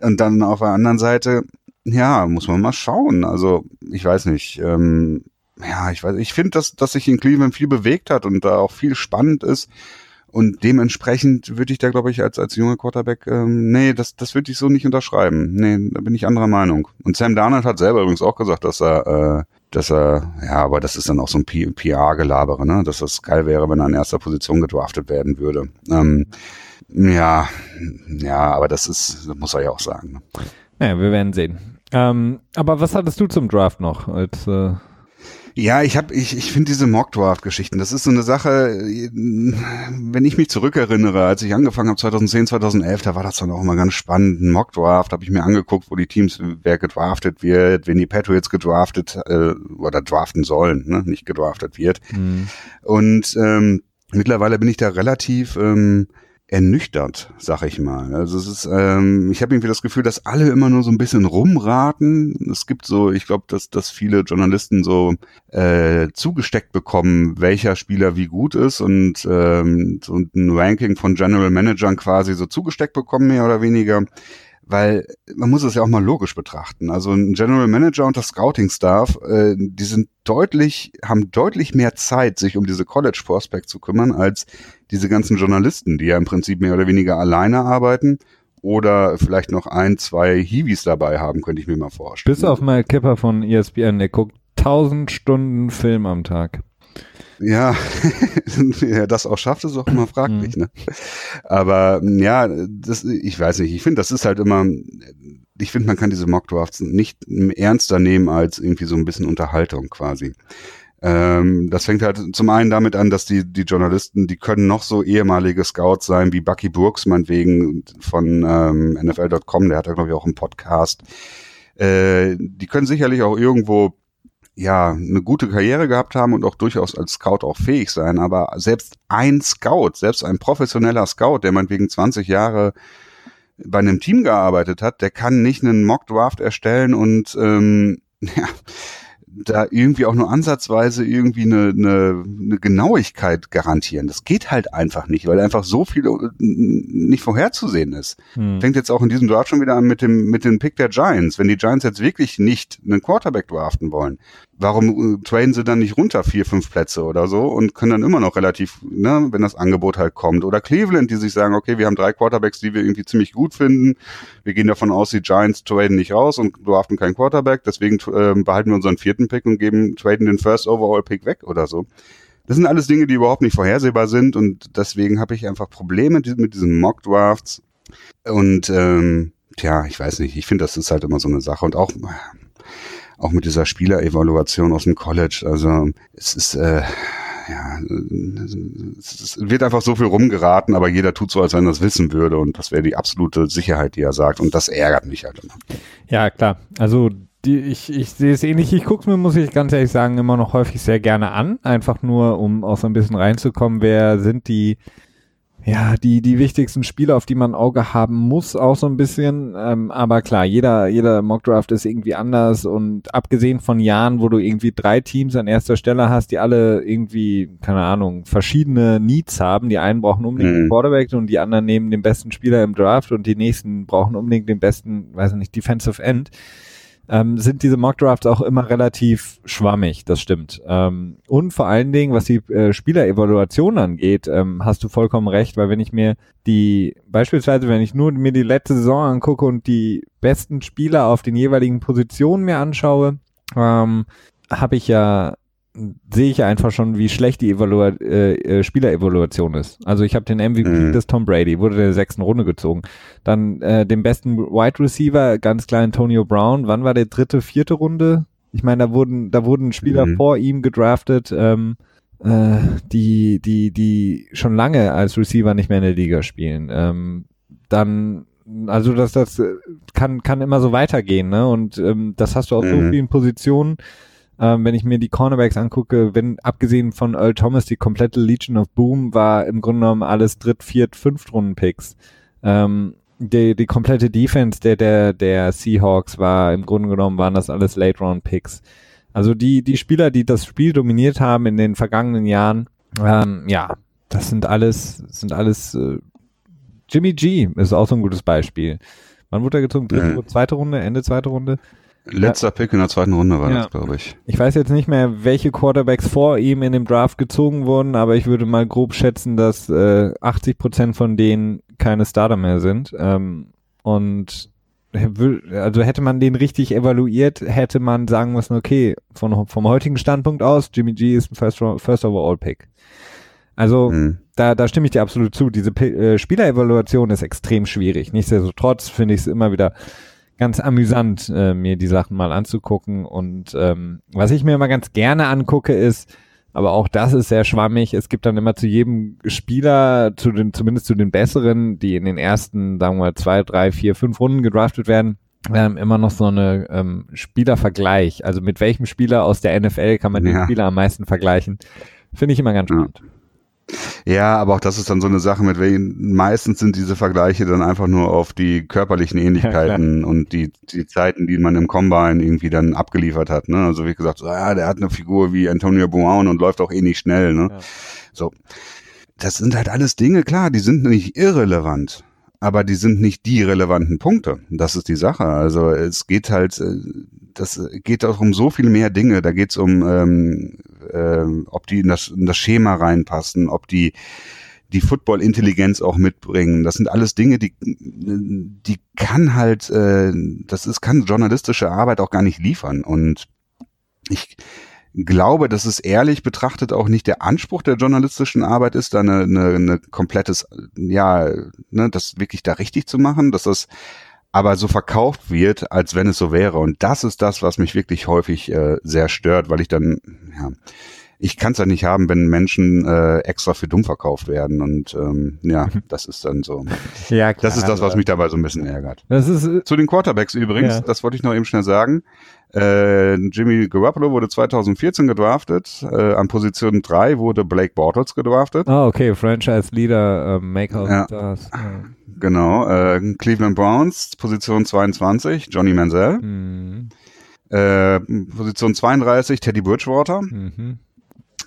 [0.00, 1.42] Und dann auf der anderen Seite,
[1.84, 3.24] ja, muss man mal schauen.
[3.24, 5.24] Also, ich weiß nicht, ähm,
[5.60, 8.58] ja, ich weiß, ich finde, dass, dass sich in Cleveland viel bewegt hat und da
[8.58, 9.68] auch viel spannend ist.
[10.32, 14.34] Und dementsprechend würde ich da, glaube ich, als, als junger Quarterback, ähm, nee, das, das
[14.34, 15.54] würde ich so nicht unterschreiben.
[15.54, 16.88] Nee, da bin ich anderer Meinung.
[17.02, 19.06] Und Sam Darnold hat selber übrigens auch gesagt, dass er,
[19.40, 22.82] äh, dass er, ja, aber das ist dann auch so ein PR-Gelabere, ne?
[22.84, 25.68] Dass das geil wäre, wenn er in erster Position gedraftet werden würde.
[25.90, 26.26] Ähm,
[26.88, 27.48] ja,
[28.08, 30.12] ja, aber das ist, das muss er ja auch sagen.
[30.12, 30.20] Ne?
[30.80, 31.58] Ja, wir werden sehen.
[31.92, 34.74] Ähm, aber was hattest du zum Draft noch als äh
[35.60, 38.78] ja, ich habe, ich, ich finde diese Mockdraft-Geschichten, das ist so eine Sache,
[39.12, 43.60] wenn ich mich zurückerinnere, als ich angefangen habe 2010, 2011, da war das dann auch
[43.60, 44.40] immer ganz spannend.
[44.40, 48.48] Ein Mockdraft habe ich mir angeguckt, wo die Teams, wer gedraftet wird, wenn die Patriots
[48.48, 51.02] gedraftet äh, oder draften sollen, ne?
[51.04, 52.00] nicht gedraftet wird.
[52.12, 52.48] Mhm.
[52.82, 53.82] Und ähm,
[54.12, 56.08] mittlerweile bin ich da relativ ähm,
[56.50, 58.12] ernüchtert, sag ich mal.
[58.12, 60.98] Also es ist, ähm, ich habe irgendwie das Gefühl, dass alle immer nur so ein
[60.98, 62.34] bisschen rumraten.
[62.50, 65.14] Es gibt so, ich glaube, dass, dass viele Journalisten so
[65.52, 71.50] äh, zugesteckt bekommen, welcher Spieler wie gut ist und, ähm, so ein Ranking von General
[71.50, 74.02] Managern quasi so zugesteckt bekommen, mehr oder weniger
[74.72, 76.90] weil man muss es ja auch mal logisch betrachten.
[76.90, 81.96] Also ein General Manager und das Scouting Staff, äh, die sind deutlich, haben deutlich mehr
[81.96, 84.46] Zeit, sich um diese College Prospect zu kümmern, als
[84.90, 88.18] diese ganzen Journalisten, die ja im Prinzip mehr oder weniger alleine arbeiten
[88.62, 92.34] oder vielleicht noch ein, zwei Hiwis dabei haben, könnte ich mir mal vorstellen.
[92.34, 96.62] Bis auf mal Kipper von ESPN, der guckt tausend Stunden Film am Tag.
[97.40, 97.74] Ja,
[99.08, 100.56] das auch schafft, ist auch immer fraglich.
[100.56, 100.62] Mhm.
[100.62, 100.70] Ne?
[101.44, 103.72] Aber ja, das, ich weiß nicht.
[103.72, 104.66] Ich finde, das ist halt immer.
[105.58, 109.88] Ich finde, man kann diese Mockdrafts nicht ernster nehmen als irgendwie so ein bisschen Unterhaltung
[109.88, 110.34] quasi.
[111.02, 114.82] Ähm, das fängt halt zum einen damit an, dass die, die Journalisten, die können noch
[114.82, 120.10] so ehemalige Scouts sein, wie Bucky Brooks, meinetwegen von ähm, NFL.com, der hat ja, glaube
[120.10, 121.02] ich, auch einen Podcast.
[121.76, 123.94] Äh, die können sicherlich auch irgendwo
[124.54, 128.18] ja, eine gute Karriere gehabt haben und auch durchaus als Scout auch fähig sein.
[128.18, 132.74] Aber selbst ein Scout, selbst ein professioneller Scout, der meinetwegen 20 Jahre
[133.56, 138.48] bei einem Team gearbeitet hat, der kann nicht einen Mock-Draft erstellen und ähm, ja,
[139.32, 144.06] da irgendwie auch nur ansatzweise irgendwie eine, eine, eine Genauigkeit garantieren.
[144.06, 148.16] Das geht halt einfach nicht, weil einfach so viel äh, nicht vorherzusehen ist.
[148.34, 148.60] Hm.
[148.60, 150.88] Fängt jetzt auch in diesem Draft schon wieder an mit dem, mit dem Pick der
[150.88, 151.38] Giants.
[151.38, 154.18] Wenn die Giants jetzt wirklich nicht einen Quarterback draften wollen,
[154.60, 158.02] warum äh, traden sie dann nicht runter vier, fünf Plätze oder so und können dann
[158.02, 160.44] immer noch relativ, ne, wenn das Angebot halt kommt.
[160.44, 163.54] Oder Cleveland, die sich sagen, okay, wir haben drei Quarterbacks, die wir irgendwie ziemlich gut
[163.54, 163.96] finden.
[164.44, 168.34] Wir gehen davon aus, die Giants traden nicht raus und draften keinen Quarterback, deswegen äh,
[168.42, 171.86] behalten wir unseren vierten Pick und geben, traden den First Overall Pick weg oder so.
[172.46, 176.20] Das sind alles Dinge, die überhaupt nicht vorhersehbar sind und deswegen habe ich einfach Probleme
[176.36, 177.62] mit diesen Mock Drafts.
[178.24, 181.64] Und ähm, tja, ich weiß nicht, ich finde, das ist halt immer so eine Sache.
[181.64, 181.90] Und auch
[183.20, 185.44] auch mit dieser Spielerevaluation aus dem College.
[185.46, 186.82] Also es ist, äh,
[187.48, 187.78] ja,
[188.98, 192.12] es wird einfach so viel rumgeraten, aber jeder tut so, als wenn er das wissen
[192.12, 195.40] würde und das wäre die absolute Sicherheit, die er sagt und das ärgert mich halt
[195.40, 195.54] immer.
[196.08, 196.60] Ja, klar.
[196.78, 197.10] Also
[197.44, 198.72] die, ich, ich sehe es ähnlich.
[198.72, 201.58] Ich gucke es mir, muss ich ganz ehrlich sagen, immer noch häufig sehr gerne an.
[201.62, 204.76] Einfach nur, um auch so ein bisschen reinzukommen, wer sind die
[205.64, 208.96] ja, die, die wichtigsten Spieler, auf die man ein Auge haben muss, auch so ein
[208.96, 209.54] bisschen.
[209.56, 214.38] Ähm, aber klar, jeder, jeder Mockdraft ist irgendwie anders und abgesehen von Jahren, wo du
[214.38, 219.68] irgendwie drei Teams an erster Stelle hast, die alle irgendwie, keine Ahnung, verschiedene Needs haben.
[219.68, 220.58] Die einen brauchen unbedingt mhm.
[220.62, 224.16] den Quarterback und die anderen nehmen den besten Spieler im Draft und die nächsten brauchen
[224.16, 226.30] unbedingt den besten, weiß nicht, Defensive End
[227.10, 230.62] ähm, sind diese Mockdrafts auch immer relativ schwammig, das stimmt.
[230.64, 235.56] Ähm, und vor allen Dingen, was die äh, Spielerevaluation angeht, ähm, hast du vollkommen recht,
[235.56, 236.14] weil wenn ich mir
[236.46, 241.22] die, beispielsweise, wenn ich nur mir die letzte Saison angucke und die besten Spieler auf
[241.22, 243.18] den jeweiligen Positionen mir anschaue,
[243.56, 244.06] ähm,
[244.48, 245.34] habe ich ja
[246.12, 249.78] sehe ich einfach schon, wie schlecht die Evalu äh, äh, Spielerevaluation ist.
[249.86, 250.92] Also ich habe den MVP mhm.
[250.92, 252.82] des Tom Brady, wurde der sechsten Runde gezogen.
[253.24, 256.66] Dann äh, den besten Wide Receiver, ganz klar Antonio Brown.
[256.66, 258.26] Wann war der dritte, vierte Runde?
[258.52, 260.16] Ich meine, da wurden, da wurden Spieler mhm.
[260.16, 261.76] vor ihm gedraftet, ähm,
[262.22, 262.58] äh,
[262.92, 266.68] die, die, die schon lange als Receiver nicht mehr in der Liga spielen.
[266.72, 267.24] Ähm,
[267.68, 268.26] dann
[268.66, 269.54] also das, das äh,
[269.94, 271.46] kann, kann immer so weitergehen, ne?
[271.46, 272.70] Und ähm, das hast du auf mhm.
[272.70, 273.76] so vielen Positionen.
[274.40, 278.56] Ähm, wenn ich mir die Cornerbacks angucke, wenn abgesehen von Earl Thomas die komplette Legion
[278.56, 281.96] of Boom war im Grunde genommen alles Dritt-, Viert-, Fünftrunden-Picks.
[282.42, 287.50] Ähm, die, die komplette Defense der, der, der Seahawks war im Grunde genommen waren das
[287.50, 288.62] alles Late-Round-Picks.
[289.12, 292.68] Also die, die Spieler, die das Spiel dominiert haben in den vergangenen Jahren,
[293.04, 293.76] ähm, ja,
[294.08, 295.98] das sind alles, sind alles äh,
[296.88, 298.78] Jimmy G ist auch so ein gutes Beispiel.
[299.30, 299.86] Wann wurde er gezogen?
[299.86, 300.26] Dritte, ja.
[300.26, 301.58] zweite Runde, Ende zweite Runde?
[302.04, 302.50] Letzter.
[302.50, 303.56] Pick in der zweiten Runde war ja.
[303.58, 304.16] das, glaube ich.
[304.26, 308.16] Ich weiß jetzt nicht mehr, welche Quarterbacks vor ihm in dem Draft gezogen wurden, aber
[308.16, 312.94] ich würde mal grob schätzen, dass äh, 80 Prozent von denen keine Starter mehr sind.
[312.98, 313.48] Ähm,
[313.82, 314.50] und
[314.92, 320.42] also hätte man den richtig evaluiert, hätte man sagen müssen, okay, von, vom heutigen Standpunkt
[320.42, 322.68] aus, Jimmy G ist ein First, First Overall Pick.
[323.54, 324.18] Also mhm.
[324.36, 325.50] da, da stimme ich dir absolut zu.
[325.50, 328.12] Diese äh, Spielerevaluation ist extrem schwierig.
[328.12, 329.74] Nichtsdestotrotz finde ich es immer wieder
[330.40, 333.04] ganz amüsant, äh, mir die Sachen mal anzugucken.
[333.04, 336.16] Und ähm, was ich mir immer ganz gerne angucke, ist,
[336.52, 337.94] aber auch das ist sehr schwammig.
[337.94, 342.06] Es gibt dann immer zu jedem Spieler, zu den, zumindest zu den besseren, die in
[342.06, 345.18] den ersten, sagen wir mal, zwei, drei, vier, fünf Runden gedraftet werden,
[345.54, 348.24] ähm, immer noch so eine ähm, Spielervergleich.
[348.24, 350.32] Also mit welchem Spieler aus der NFL kann man ja.
[350.32, 351.58] den Spieler am meisten vergleichen?
[352.12, 353.00] Finde ich immer ganz spannend.
[353.04, 353.19] Ja.
[354.04, 357.44] Ja, aber auch das ist dann so eine Sache, mit welchen meistens sind diese Vergleiche
[357.46, 361.68] dann einfach nur auf die körperlichen Ähnlichkeiten ja, und die, die Zeiten, die man im
[361.68, 363.48] Combine irgendwie dann abgeliefert hat.
[363.48, 363.58] Ne?
[363.58, 366.72] Also wie gesagt, so, ja, der hat eine Figur wie Antonio Brown und läuft auch
[366.72, 367.34] eh nicht schnell.
[367.34, 367.48] Ne?
[367.50, 367.58] Ja.
[368.12, 368.32] So.
[369.18, 372.04] Das sind halt alles Dinge, klar, die sind nicht irrelevant
[372.40, 374.40] aber die sind nicht die relevanten Punkte.
[374.48, 375.24] Das ist die Sache.
[375.24, 376.76] Also es geht halt, äh,
[377.34, 379.22] das geht auch um so viel mehr Dinge.
[379.22, 380.58] Da geht es um ähm,
[380.92, 383.92] äh, ob die in das, in das Schema reinpassen, ob die
[384.72, 386.62] die Football-Intelligenz auch mitbringen.
[386.62, 390.12] Das sind alles Dinge, die, die kann halt, äh,
[390.46, 392.84] das ist, kann journalistische Arbeit auch gar nicht liefern.
[392.84, 393.26] Und
[394.08, 394.36] ich
[394.94, 399.22] glaube, dass es ehrlich betrachtet auch nicht der Anspruch der journalistischen Arbeit ist, da eine,
[399.22, 401.28] eine, eine komplettes, ja,
[401.70, 403.66] ne, das wirklich da richtig zu machen, dass das
[404.32, 406.58] aber so verkauft wird, als wenn es so wäre.
[406.58, 410.00] Und das ist das, was mich wirklich häufig äh, sehr stört, weil ich dann,
[410.38, 410.50] ja,
[411.22, 414.62] ich kann es ja nicht haben, wenn Menschen äh, extra für dumm verkauft werden.
[414.62, 416.64] Und ähm, ja, das ist dann so.
[417.10, 419.04] ja, klar, das ist das, was mich dabei so ein bisschen ärgert.
[419.08, 420.80] Das ist, äh, Zu den Quarterbacks übrigens, ja.
[420.80, 422.02] das wollte ich noch eben schnell sagen.
[422.54, 425.84] Äh, Jimmy Garoppolo wurde 2014 gedraftet.
[425.90, 428.68] Äh, an Position 3 wurde Blake Bortles gedraftet.
[428.68, 431.04] Ah, okay, Franchise Leader, äh, Maker ja.
[431.04, 431.50] Stars.
[431.52, 431.60] Ja.
[432.18, 436.18] Genau, äh, Cleveland Browns, Position 22, Johnny Manziel.
[436.20, 436.88] Mhm.
[437.48, 440.20] Äh, Position 32, Teddy Bridgewater.
[440.22, 440.78] Mhm.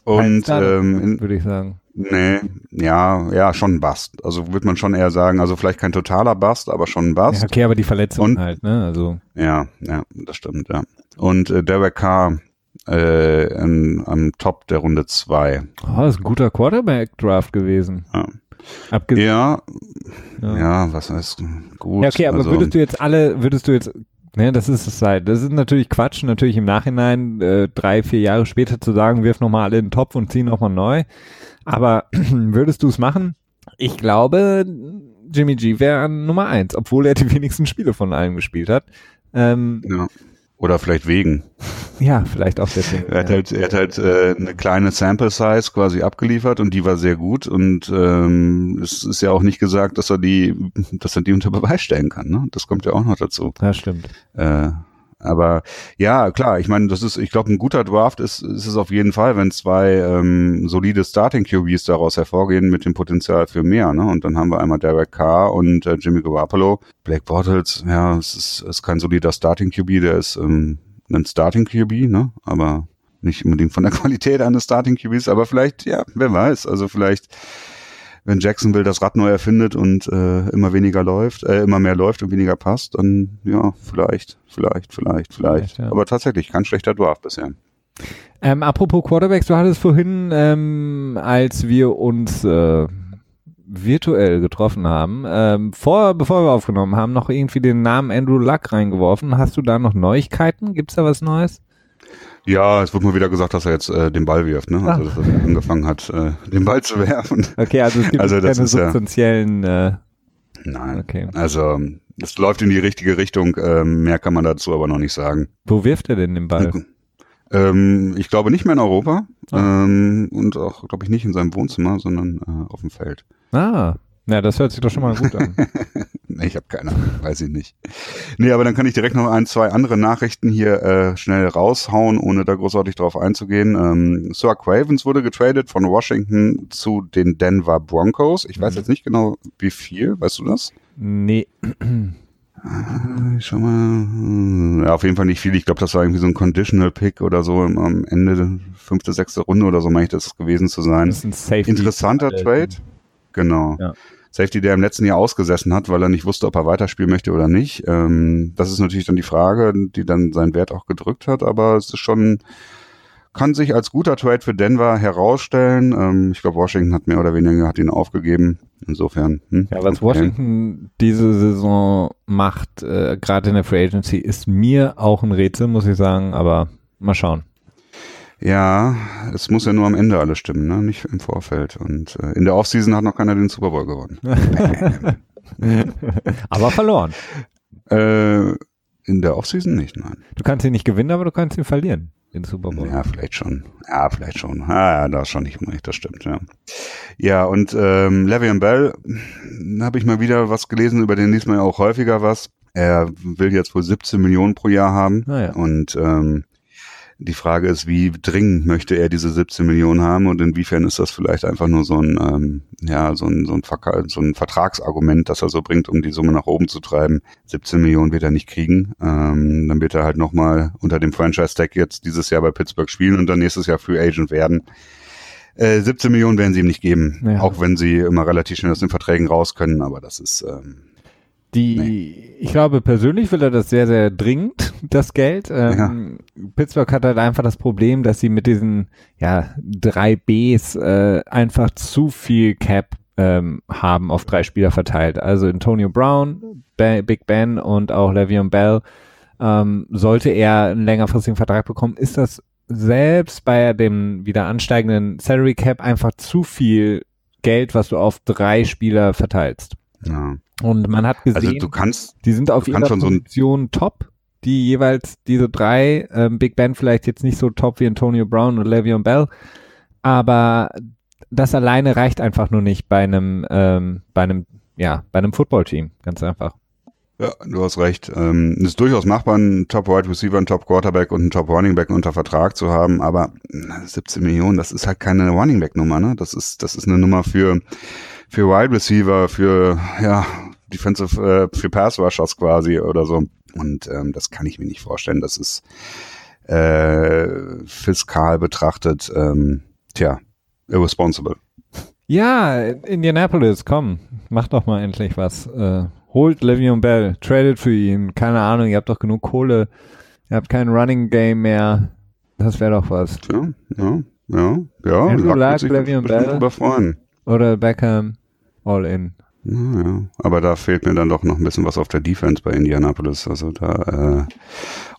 [0.06, 1.80] Und ähm, würde ich sagen.
[1.96, 2.40] Nee,
[2.72, 4.24] ja, ja, schon ein Bust.
[4.26, 7.42] Also würde man schon eher sagen, also vielleicht kein totaler Bust, aber schon ein Bust.
[7.42, 8.86] Ja, okay, aber die Verletzung Und, halt, ne?
[8.86, 9.20] Also.
[9.36, 10.84] Ja, ja, das stimmt, ja.
[11.18, 12.40] Und äh, Derek Carr
[12.88, 15.64] äh, in, am Top der Runde 2.
[15.84, 18.06] Oh, das ist ein guter Quarterback-Draft gewesen.
[18.14, 18.26] Ja.
[18.90, 19.28] Abgesehen.
[19.28, 19.62] Ja,
[20.42, 21.44] ja, ja, was heißt
[21.78, 22.04] gut.
[22.04, 23.92] Ja, okay, aber also, würdest du jetzt alle, würdest du jetzt
[24.36, 25.28] Ne, das ist es halt.
[25.28, 29.40] Das ist natürlich Quatsch, natürlich im Nachhinein äh, drei, vier Jahre später zu sagen, wirf
[29.40, 31.04] nochmal alle in den Topf und zieh nochmal neu.
[31.66, 33.36] Aber würdest du es machen?
[33.78, 34.66] Ich glaube,
[35.34, 38.86] Jimmy G wäre Nummer eins, obwohl er die wenigsten Spiele von allen gespielt hat.
[39.34, 40.08] Ähm, ja.
[40.58, 41.44] Oder vielleicht wegen.
[42.00, 43.12] Ja, vielleicht auch deswegen.
[43.12, 46.86] Er hat halt, er hat halt äh, eine kleine Sample Size quasi abgeliefert und die
[46.86, 50.56] war sehr gut und ähm, es ist ja auch nicht gesagt, dass er die,
[50.94, 52.30] dass er die unter Beweis stellen kann.
[52.30, 52.46] Ne?
[52.52, 53.54] Das kommt ja auch noch dazu.
[53.62, 54.08] Ja, stimmt.
[54.36, 54.70] Äh,
[55.24, 55.64] aber
[55.98, 58.92] ja, klar, ich meine, das ist, ich glaube, ein guter Draft ist, ist es auf
[58.92, 63.94] jeden Fall, wenn zwei ähm, solide Starting QBs daraus hervorgehen mit dem Potenzial für mehr.
[63.94, 64.06] Ne?
[64.06, 66.80] Und dann haben wir einmal Derek Carr und äh, Jimmy Garoppolo.
[67.04, 70.80] Blake Bortles, ja, es ist, ist kein solider Starting QB, der ist ähm,
[71.12, 72.32] ein Starting QB, ne?
[72.44, 72.88] Aber
[73.22, 76.68] nicht unbedingt von der Qualität eines Starting QBs, aber vielleicht, ja, wer weiß.
[76.68, 77.28] Also vielleicht
[78.26, 82.24] wenn Jacksonville das Rad neu erfindet und äh, immer weniger läuft, äh, immer mehr läuft
[82.24, 85.34] und weniger passt, dann ja, vielleicht, vielleicht, vielleicht, vielleicht.
[85.34, 85.92] vielleicht ja.
[85.92, 87.50] Aber tatsächlich kein schlechter Draft bisher.
[88.42, 92.88] Ähm, apropos Quarterbacks, du hattest vorhin, ähm, als wir uns äh,
[93.66, 98.72] virtuell getroffen haben, ähm, vor, bevor wir aufgenommen haben, noch irgendwie den Namen Andrew Luck
[98.72, 99.38] reingeworfen.
[99.38, 100.74] Hast du da noch Neuigkeiten?
[100.74, 101.62] Gibt's da was Neues?
[102.46, 104.82] Ja, es wird mal wieder gesagt, dass er jetzt äh, den Ball wirft, ne?
[104.84, 107.46] Also dass er angefangen hat, äh, den Ball zu werfen.
[107.58, 109.64] Okay, also es gibt also keine substanziellen.
[109.64, 109.94] Ja, äh,
[110.66, 111.00] nein.
[111.00, 111.28] Okay.
[111.34, 111.80] Also
[112.22, 113.56] es läuft in die richtige Richtung.
[113.58, 115.48] Ähm, mehr kann man dazu aber noch nicht sagen.
[115.66, 116.86] Wo wirft er denn den Ball?
[117.52, 119.84] Ähm, ich glaube nicht mehr in Europa ah.
[119.84, 123.26] ähm, und auch, glaube ich, nicht in seinem Wohnzimmer, sondern äh, auf dem Feld.
[123.52, 123.96] Ah,
[124.26, 125.56] ja, das hört sich doch schon mal gut an.
[126.42, 127.76] ich habe keine Ahnung, weiß ich nicht.
[128.38, 132.18] Nee, aber dann kann ich direkt noch ein, zwei andere Nachrichten hier äh, schnell raushauen,
[132.18, 133.76] ohne da großartig drauf einzugehen.
[133.76, 138.46] Ähm, Sir Cravens wurde getradet von Washington zu den Denver Broncos.
[138.46, 138.78] Ich weiß mhm.
[138.78, 140.20] jetzt nicht genau, wie viel.
[140.20, 140.72] Weißt du das?
[140.96, 141.48] Nee.
[142.64, 144.86] Äh, schau mal.
[144.86, 145.56] Ja, auf jeden Fall nicht viel.
[145.56, 149.42] Ich glaube, das war irgendwie so ein Conditional Pick oder so am Ende fünfte, sechste
[149.42, 151.10] Runde oder so, meine ich das gewesen zu sein.
[151.10, 152.70] Das ist ein Safety Interessanter Trade.
[153.34, 153.76] Genau.
[153.80, 153.94] Ja.
[154.32, 157.32] Safety, der im letzten Jahr ausgesessen hat, weil er nicht wusste, ob er weiterspielen möchte
[157.32, 157.84] oder nicht.
[157.88, 161.78] Ähm, das ist natürlich dann die Frage, die dann seinen Wert auch gedrückt hat, aber
[161.78, 162.40] es ist schon,
[163.34, 165.92] kann sich als guter Trade für Denver herausstellen.
[165.92, 168.58] Ähm, ich glaube, Washington hat mehr oder weniger hat ihn aufgegeben.
[168.88, 169.42] Insofern.
[169.50, 170.06] Hm, ja, was okay.
[170.06, 175.68] Washington diese Saison macht, äh, gerade in der Free Agency, ist mir auch ein Rätsel,
[175.68, 177.44] muss ich sagen, aber mal schauen.
[178.44, 178.98] Ja,
[179.34, 180.84] es muss ja nur am Ende alles stimmen, ne?
[180.84, 181.78] nicht im Vorfeld.
[181.78, 184.20] Und äh, in der Offseason hat noch keiner den Super Bowl gewonnen.
[186.50, 187.14] aber verloren.
[187.90, 188.52] Äh,
[189.06, 190.18] in der Offseason nicht, nein.
[190.36, 192.90] Du kannst ihn nicht gewinnen, aber du kannst ihn verlieren, den Super Bowl.
[192.90, 193.64] Ja, vielleicht schon.
[193.88, 194.62] Ja, vielleicht schon.
[194.64, 196.40] Ah, ja, da ist schon nicht unrecht, das stimmt, ja.
[197.18, 198.94] Ja, und ähm, Le'Veon Bell,
[199.82, 202.50] habe ich mal wieder was gelesen, über den liest man ja auch häufiger was.
[202.74, 205.24] Er will jetzt wohl 17 Millionen pro Jahr haben.
[205.28, 205.54] Ah, ja.
[205.54, 206.44] Und ähm,
[207.20, 211.12] die Frage ist, wie dringend möchte er diese 17 Millionen haben und inwiefern ist das
[211.12, 215.42] vielleicht einfach nur so ein, ähm, ja, so ein, so, ein so ein Vertragsargument, das
[215.42, 217.22] er so bringt, um die Summe nach oben zu treiben.
[217.46, 218.94] 17 Millionen wird er nicht kriegen.
[219.02, 223.20] Ähm, dann wird er halt nochmal unter dem Franchise-Tag jetzt dieses Jahr bei Pittsburgh spielen
[223.20, 224.64] und dann nächstes Jahr Free Agent werden.
[225.56, 227.40] Äh, 17 Millionen werden sie ihm nicht geben, ja.
[227.42, 230.78] auch wenn sie immer relativ schnell aus den Verträgen raus können, aber das ist ähm,
[231.56, 232.36] die, nee.
[232.40, 235.50] ich glaube, persönlich will er das sehr, sehr dringend, das Geld.
[235.52, 236.44] Ähm, ja.
[236.56, 238.88] Pittsburgh hat halt einfach das Problem, dass sie mit diesen,
[239.18, 245.20] ja, drei Bs äh, einfach zu viel Cap ähm, haben auf drei Spieler verteilt.
[245.20, 248.82] Also Antonio Brown, ba Big Ben und auch Le'Veon Bell.
[249.40, 255.54] Ähm, sollte er einen längerfristigen Vertrag bekommen, ist das selbst bei dem wieder ansteigenden Salary
[255.54, 257.04] Cap einfach zu viel
[257.42, 259.76] Geld, was du auf drei Spieler verteilst.
[260.08, 260.38] Ja.
[260.62, 264.10] Und man hat gesehen, also du kannst, die sind auf ihrer Position so top.
[264.44, 268.60] Die jeweils diese drei, ähm, Big Ben vielleicht jetzt nicht so top wie Antonio Brown
[268.60, 269.28] und Le'Veon Bell,
[270.02, 270.70] aber
[271.32, 274.46] das alleine reicht einfach nur nicht bei einem, ähm, bei einem,
[274.76, 276.54] ja, bei einem Footballteam, ganz einfach.
[277.20, 278.12] Ja, du hast recht.
[278.16, 281.48] Ähm, es ist durchaus machbar, einen Top Wide Receiver, einen Top Quarterback und einen Top
[281.48, 283.32] Running Back unter Vertrag zu haben, aber
[283.86, 286.16] 17 Millionen, das ist halt keine Running Back Nummer, ne?
[286.18, 287.62] Das ist, das ist eine Nummer für
[288.34, 290.26] für Wide Receiver, für ja,
[290.74, 293.24] Defensive, äh, für Pass Rushers quasi oder so.
[293.54, 295.22] Und ähm, das kann ich mir nicht vorstellen.
[295.22, 295.62] Das ist
[296.48, 297.28] äh,
[297.66, 299.62] fiskal betrachtet, ähm,
[299.94, 300.18] tja,
[300.68, 301.36] irresponsible.
[302.08, 305.46] Ja, Indianapolis, komm, mach doch mal endlich was.
[305.46, 308.16] Äh, holt Le'Veon Bell, tradet für ihn.
[308.16, 309.70] Keine Ahnung, ihr habt doch genug Kohle.
[310.32, 311.92] Ihr habt kein Running Game mehr.
[312.40, 313.20] Das wäre doch was.
[313.32, 315.06] Ja, ja, ja, ja.
[315.06, 316.96] Andrew Luck, Le'Veon Bell.
[317.26, 318.16] Oder Beckham.
[318.64, 319.14] All in.
[319.46, 322.52] Ja, aber da fehlt mir dann doch noch ein bisschen was auf der Defense bei
[322.52, 323.28] Indianapolis.
[323.28, 324.34] Also da, äh,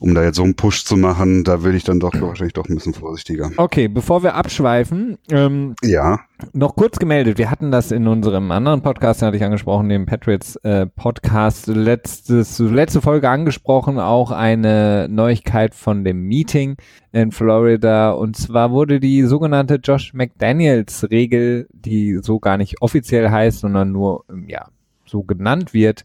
[0.00, 2.68] um da jetzt so einen Push zu machen, da will ich dann doch wahrscheinlich doch
[2.68, 3.50] ein bisschen vorsichtiger.
[3.56, 5.16] Okay, bevor wir abschweifen.
[5.30, 6.20] Ähm, ja.
[6.52, 10.04] noch kurz gemeldet, wir hatten das in unserem anderen Podcast, den hatte ich angesprochen, dem
[10.04, 16.76] Patriots äh, Podcast, letztes, letzte Folge angesprochen, auch eine Neuigkeit von dem Meeting
[17.14, 18.10] in Florida.
[18.10, 23.92] Und zwar wurde die sogenannte Josh McDaniels Regel, die so gar nicht offiziell heißt, sondern
[23.92, 24.66] nur, ja,
[25.06, 26.04] so genannt wird,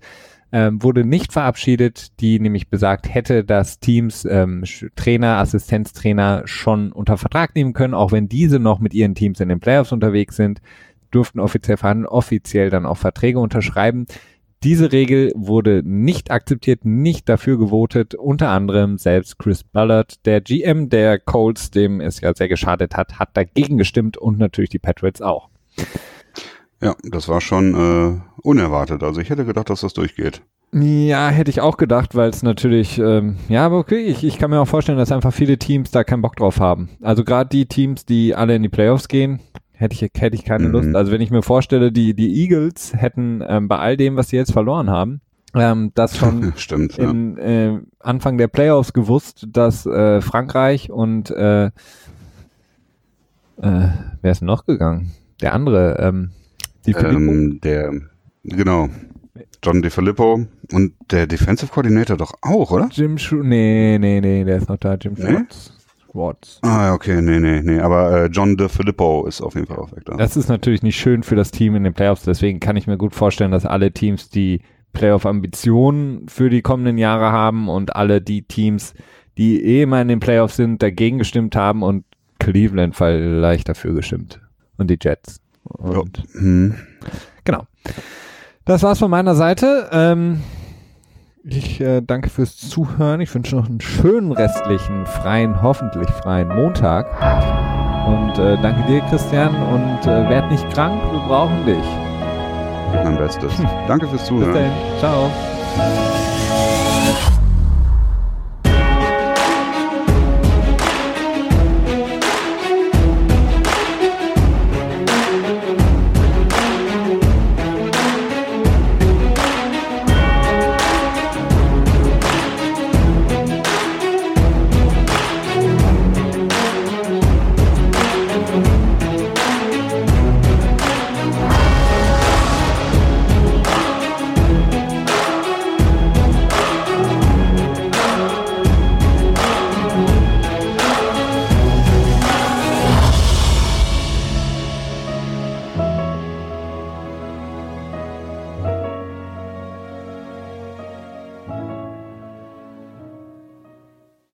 [0.51, 4.64] ähm, wurde nicht verabschiedet, die nämlich besagt hätte, dass Teams ähm,
[4.95, 9.49] Trainer, Assistenztrainer schon unter Vertrag nehmen können, auch wenn diese noch mit ihren Teams in
[9.49, 10.62] den Playoffs unterwegs sind,
[11.10, 14.05] durften offiziell verhandeln, offiziell dann auch Verträge unterschreiben.
[14.64, 20.89] Diese Regel wurde nicht akzeptiert, nicht dafür gewotet, unter anderem selbst Chris Ballard, der GM
[20.89, 25.22] der Colts, dem es ja sehr geschadet hat, hat dagegen gestimmt und natürlich die Patriots
[25.22, 25.49] auch.
[26.82, 29.01] Ja, das war schon äh, unerwartet.
[29.01, 30.41] Also ich hätte gedacht, dass das durchgeht.
[30.74, 34.51] Ja, hätte ich auch gedacht, weil es natürlich, ähm, ja, aber okay, ich, ich kann
[34.51, 36.89] mir auch vorstellen, dass einfach viele Teams da keinen Bock drauf haben.
[37.01, 39.39] Also gerade die Teams, die alle in die Playoffs gehen,
[39.80, 40.72] hätte ich, hätte ich keine mhm.
[40.72, 40.96] Lust.
[40.96, 44.36] Also wenn ich mir vorstelle, die, die Eagles hätten ähm, bei all dem, was sie
[44.36, 45.22] jetzt verloren haben,
[45.56, 47.44] ähm, das schon Stimmt, in, ja.
[47.44, 51.72] äh, Anfang der Playoffs gewusst, dass äh, Frankreich und äh, äh,
[54.22, 55.12] wer ist noch gegangen?
[55.42, 56.32] Der andere, ähm,
[56.86, 57.94] die ähm, der,
[58.44, 58.90] genau.
[59.64, 62.90] John DeFilippo und der Defensive Coordinator doch auch, oder?
[62.92, 63.46] Jim Schwartz.
[63.46, 64.96] Nee, nee, nee, der ist noch da.
[64.96, 65.72] Jim Schwartz.
[65.74, 65.79] Nee?
[66.12, 66.60] Schwartz.
[66.64, 67.80] Ah, okay, nee, nee, nee.
[67.80, 70.16] Aber äh, John DeFilippo ist auf jeden Fall auch weg da.
[70.16, 72.24] Das ist natürlich nicht schön für das Team in den Playoffs.
[72.24, 74.62] Deswegen kann ich mir gut vorstellen, dass alle Teams, die
[74.93, 78.93] Playoff-Ambitionen für die kommenden Jahre haben und alle die Teams,
[79.38, 82.05] die eh immer in den Playoffs sind, dagegen gestimmt haben und
[82.39, 84.41] Cleveland vielleicht dafür gestimmt.
[84.78, 85.41] Und die Jets.
[85.64, 86.76] Und, hm.
[87.43, 87.68] Genau.
[88.66, 89.89] Das war's von meiner Seite.
[89.91, 90.41] Ähm,
[91.44, 93.22] ich äh, danke fürs Zuhören.
[93.22, 97.08] Ich wünsche noch einen schönen restlichen, freien, hoffentlich freien Montag.
[98.08, 99.56] Und äh, danke dir, Christian.
[99.56, 101.86] Und äh, werd nicht krank, wir brauchen dich.
[103.04, 103.54] Mein Bestes.
[103.88, 104.54] danke fürs Zuhören.
[104.54, 105.00] Bis dahin.
[105.00, 106.19] Ciao.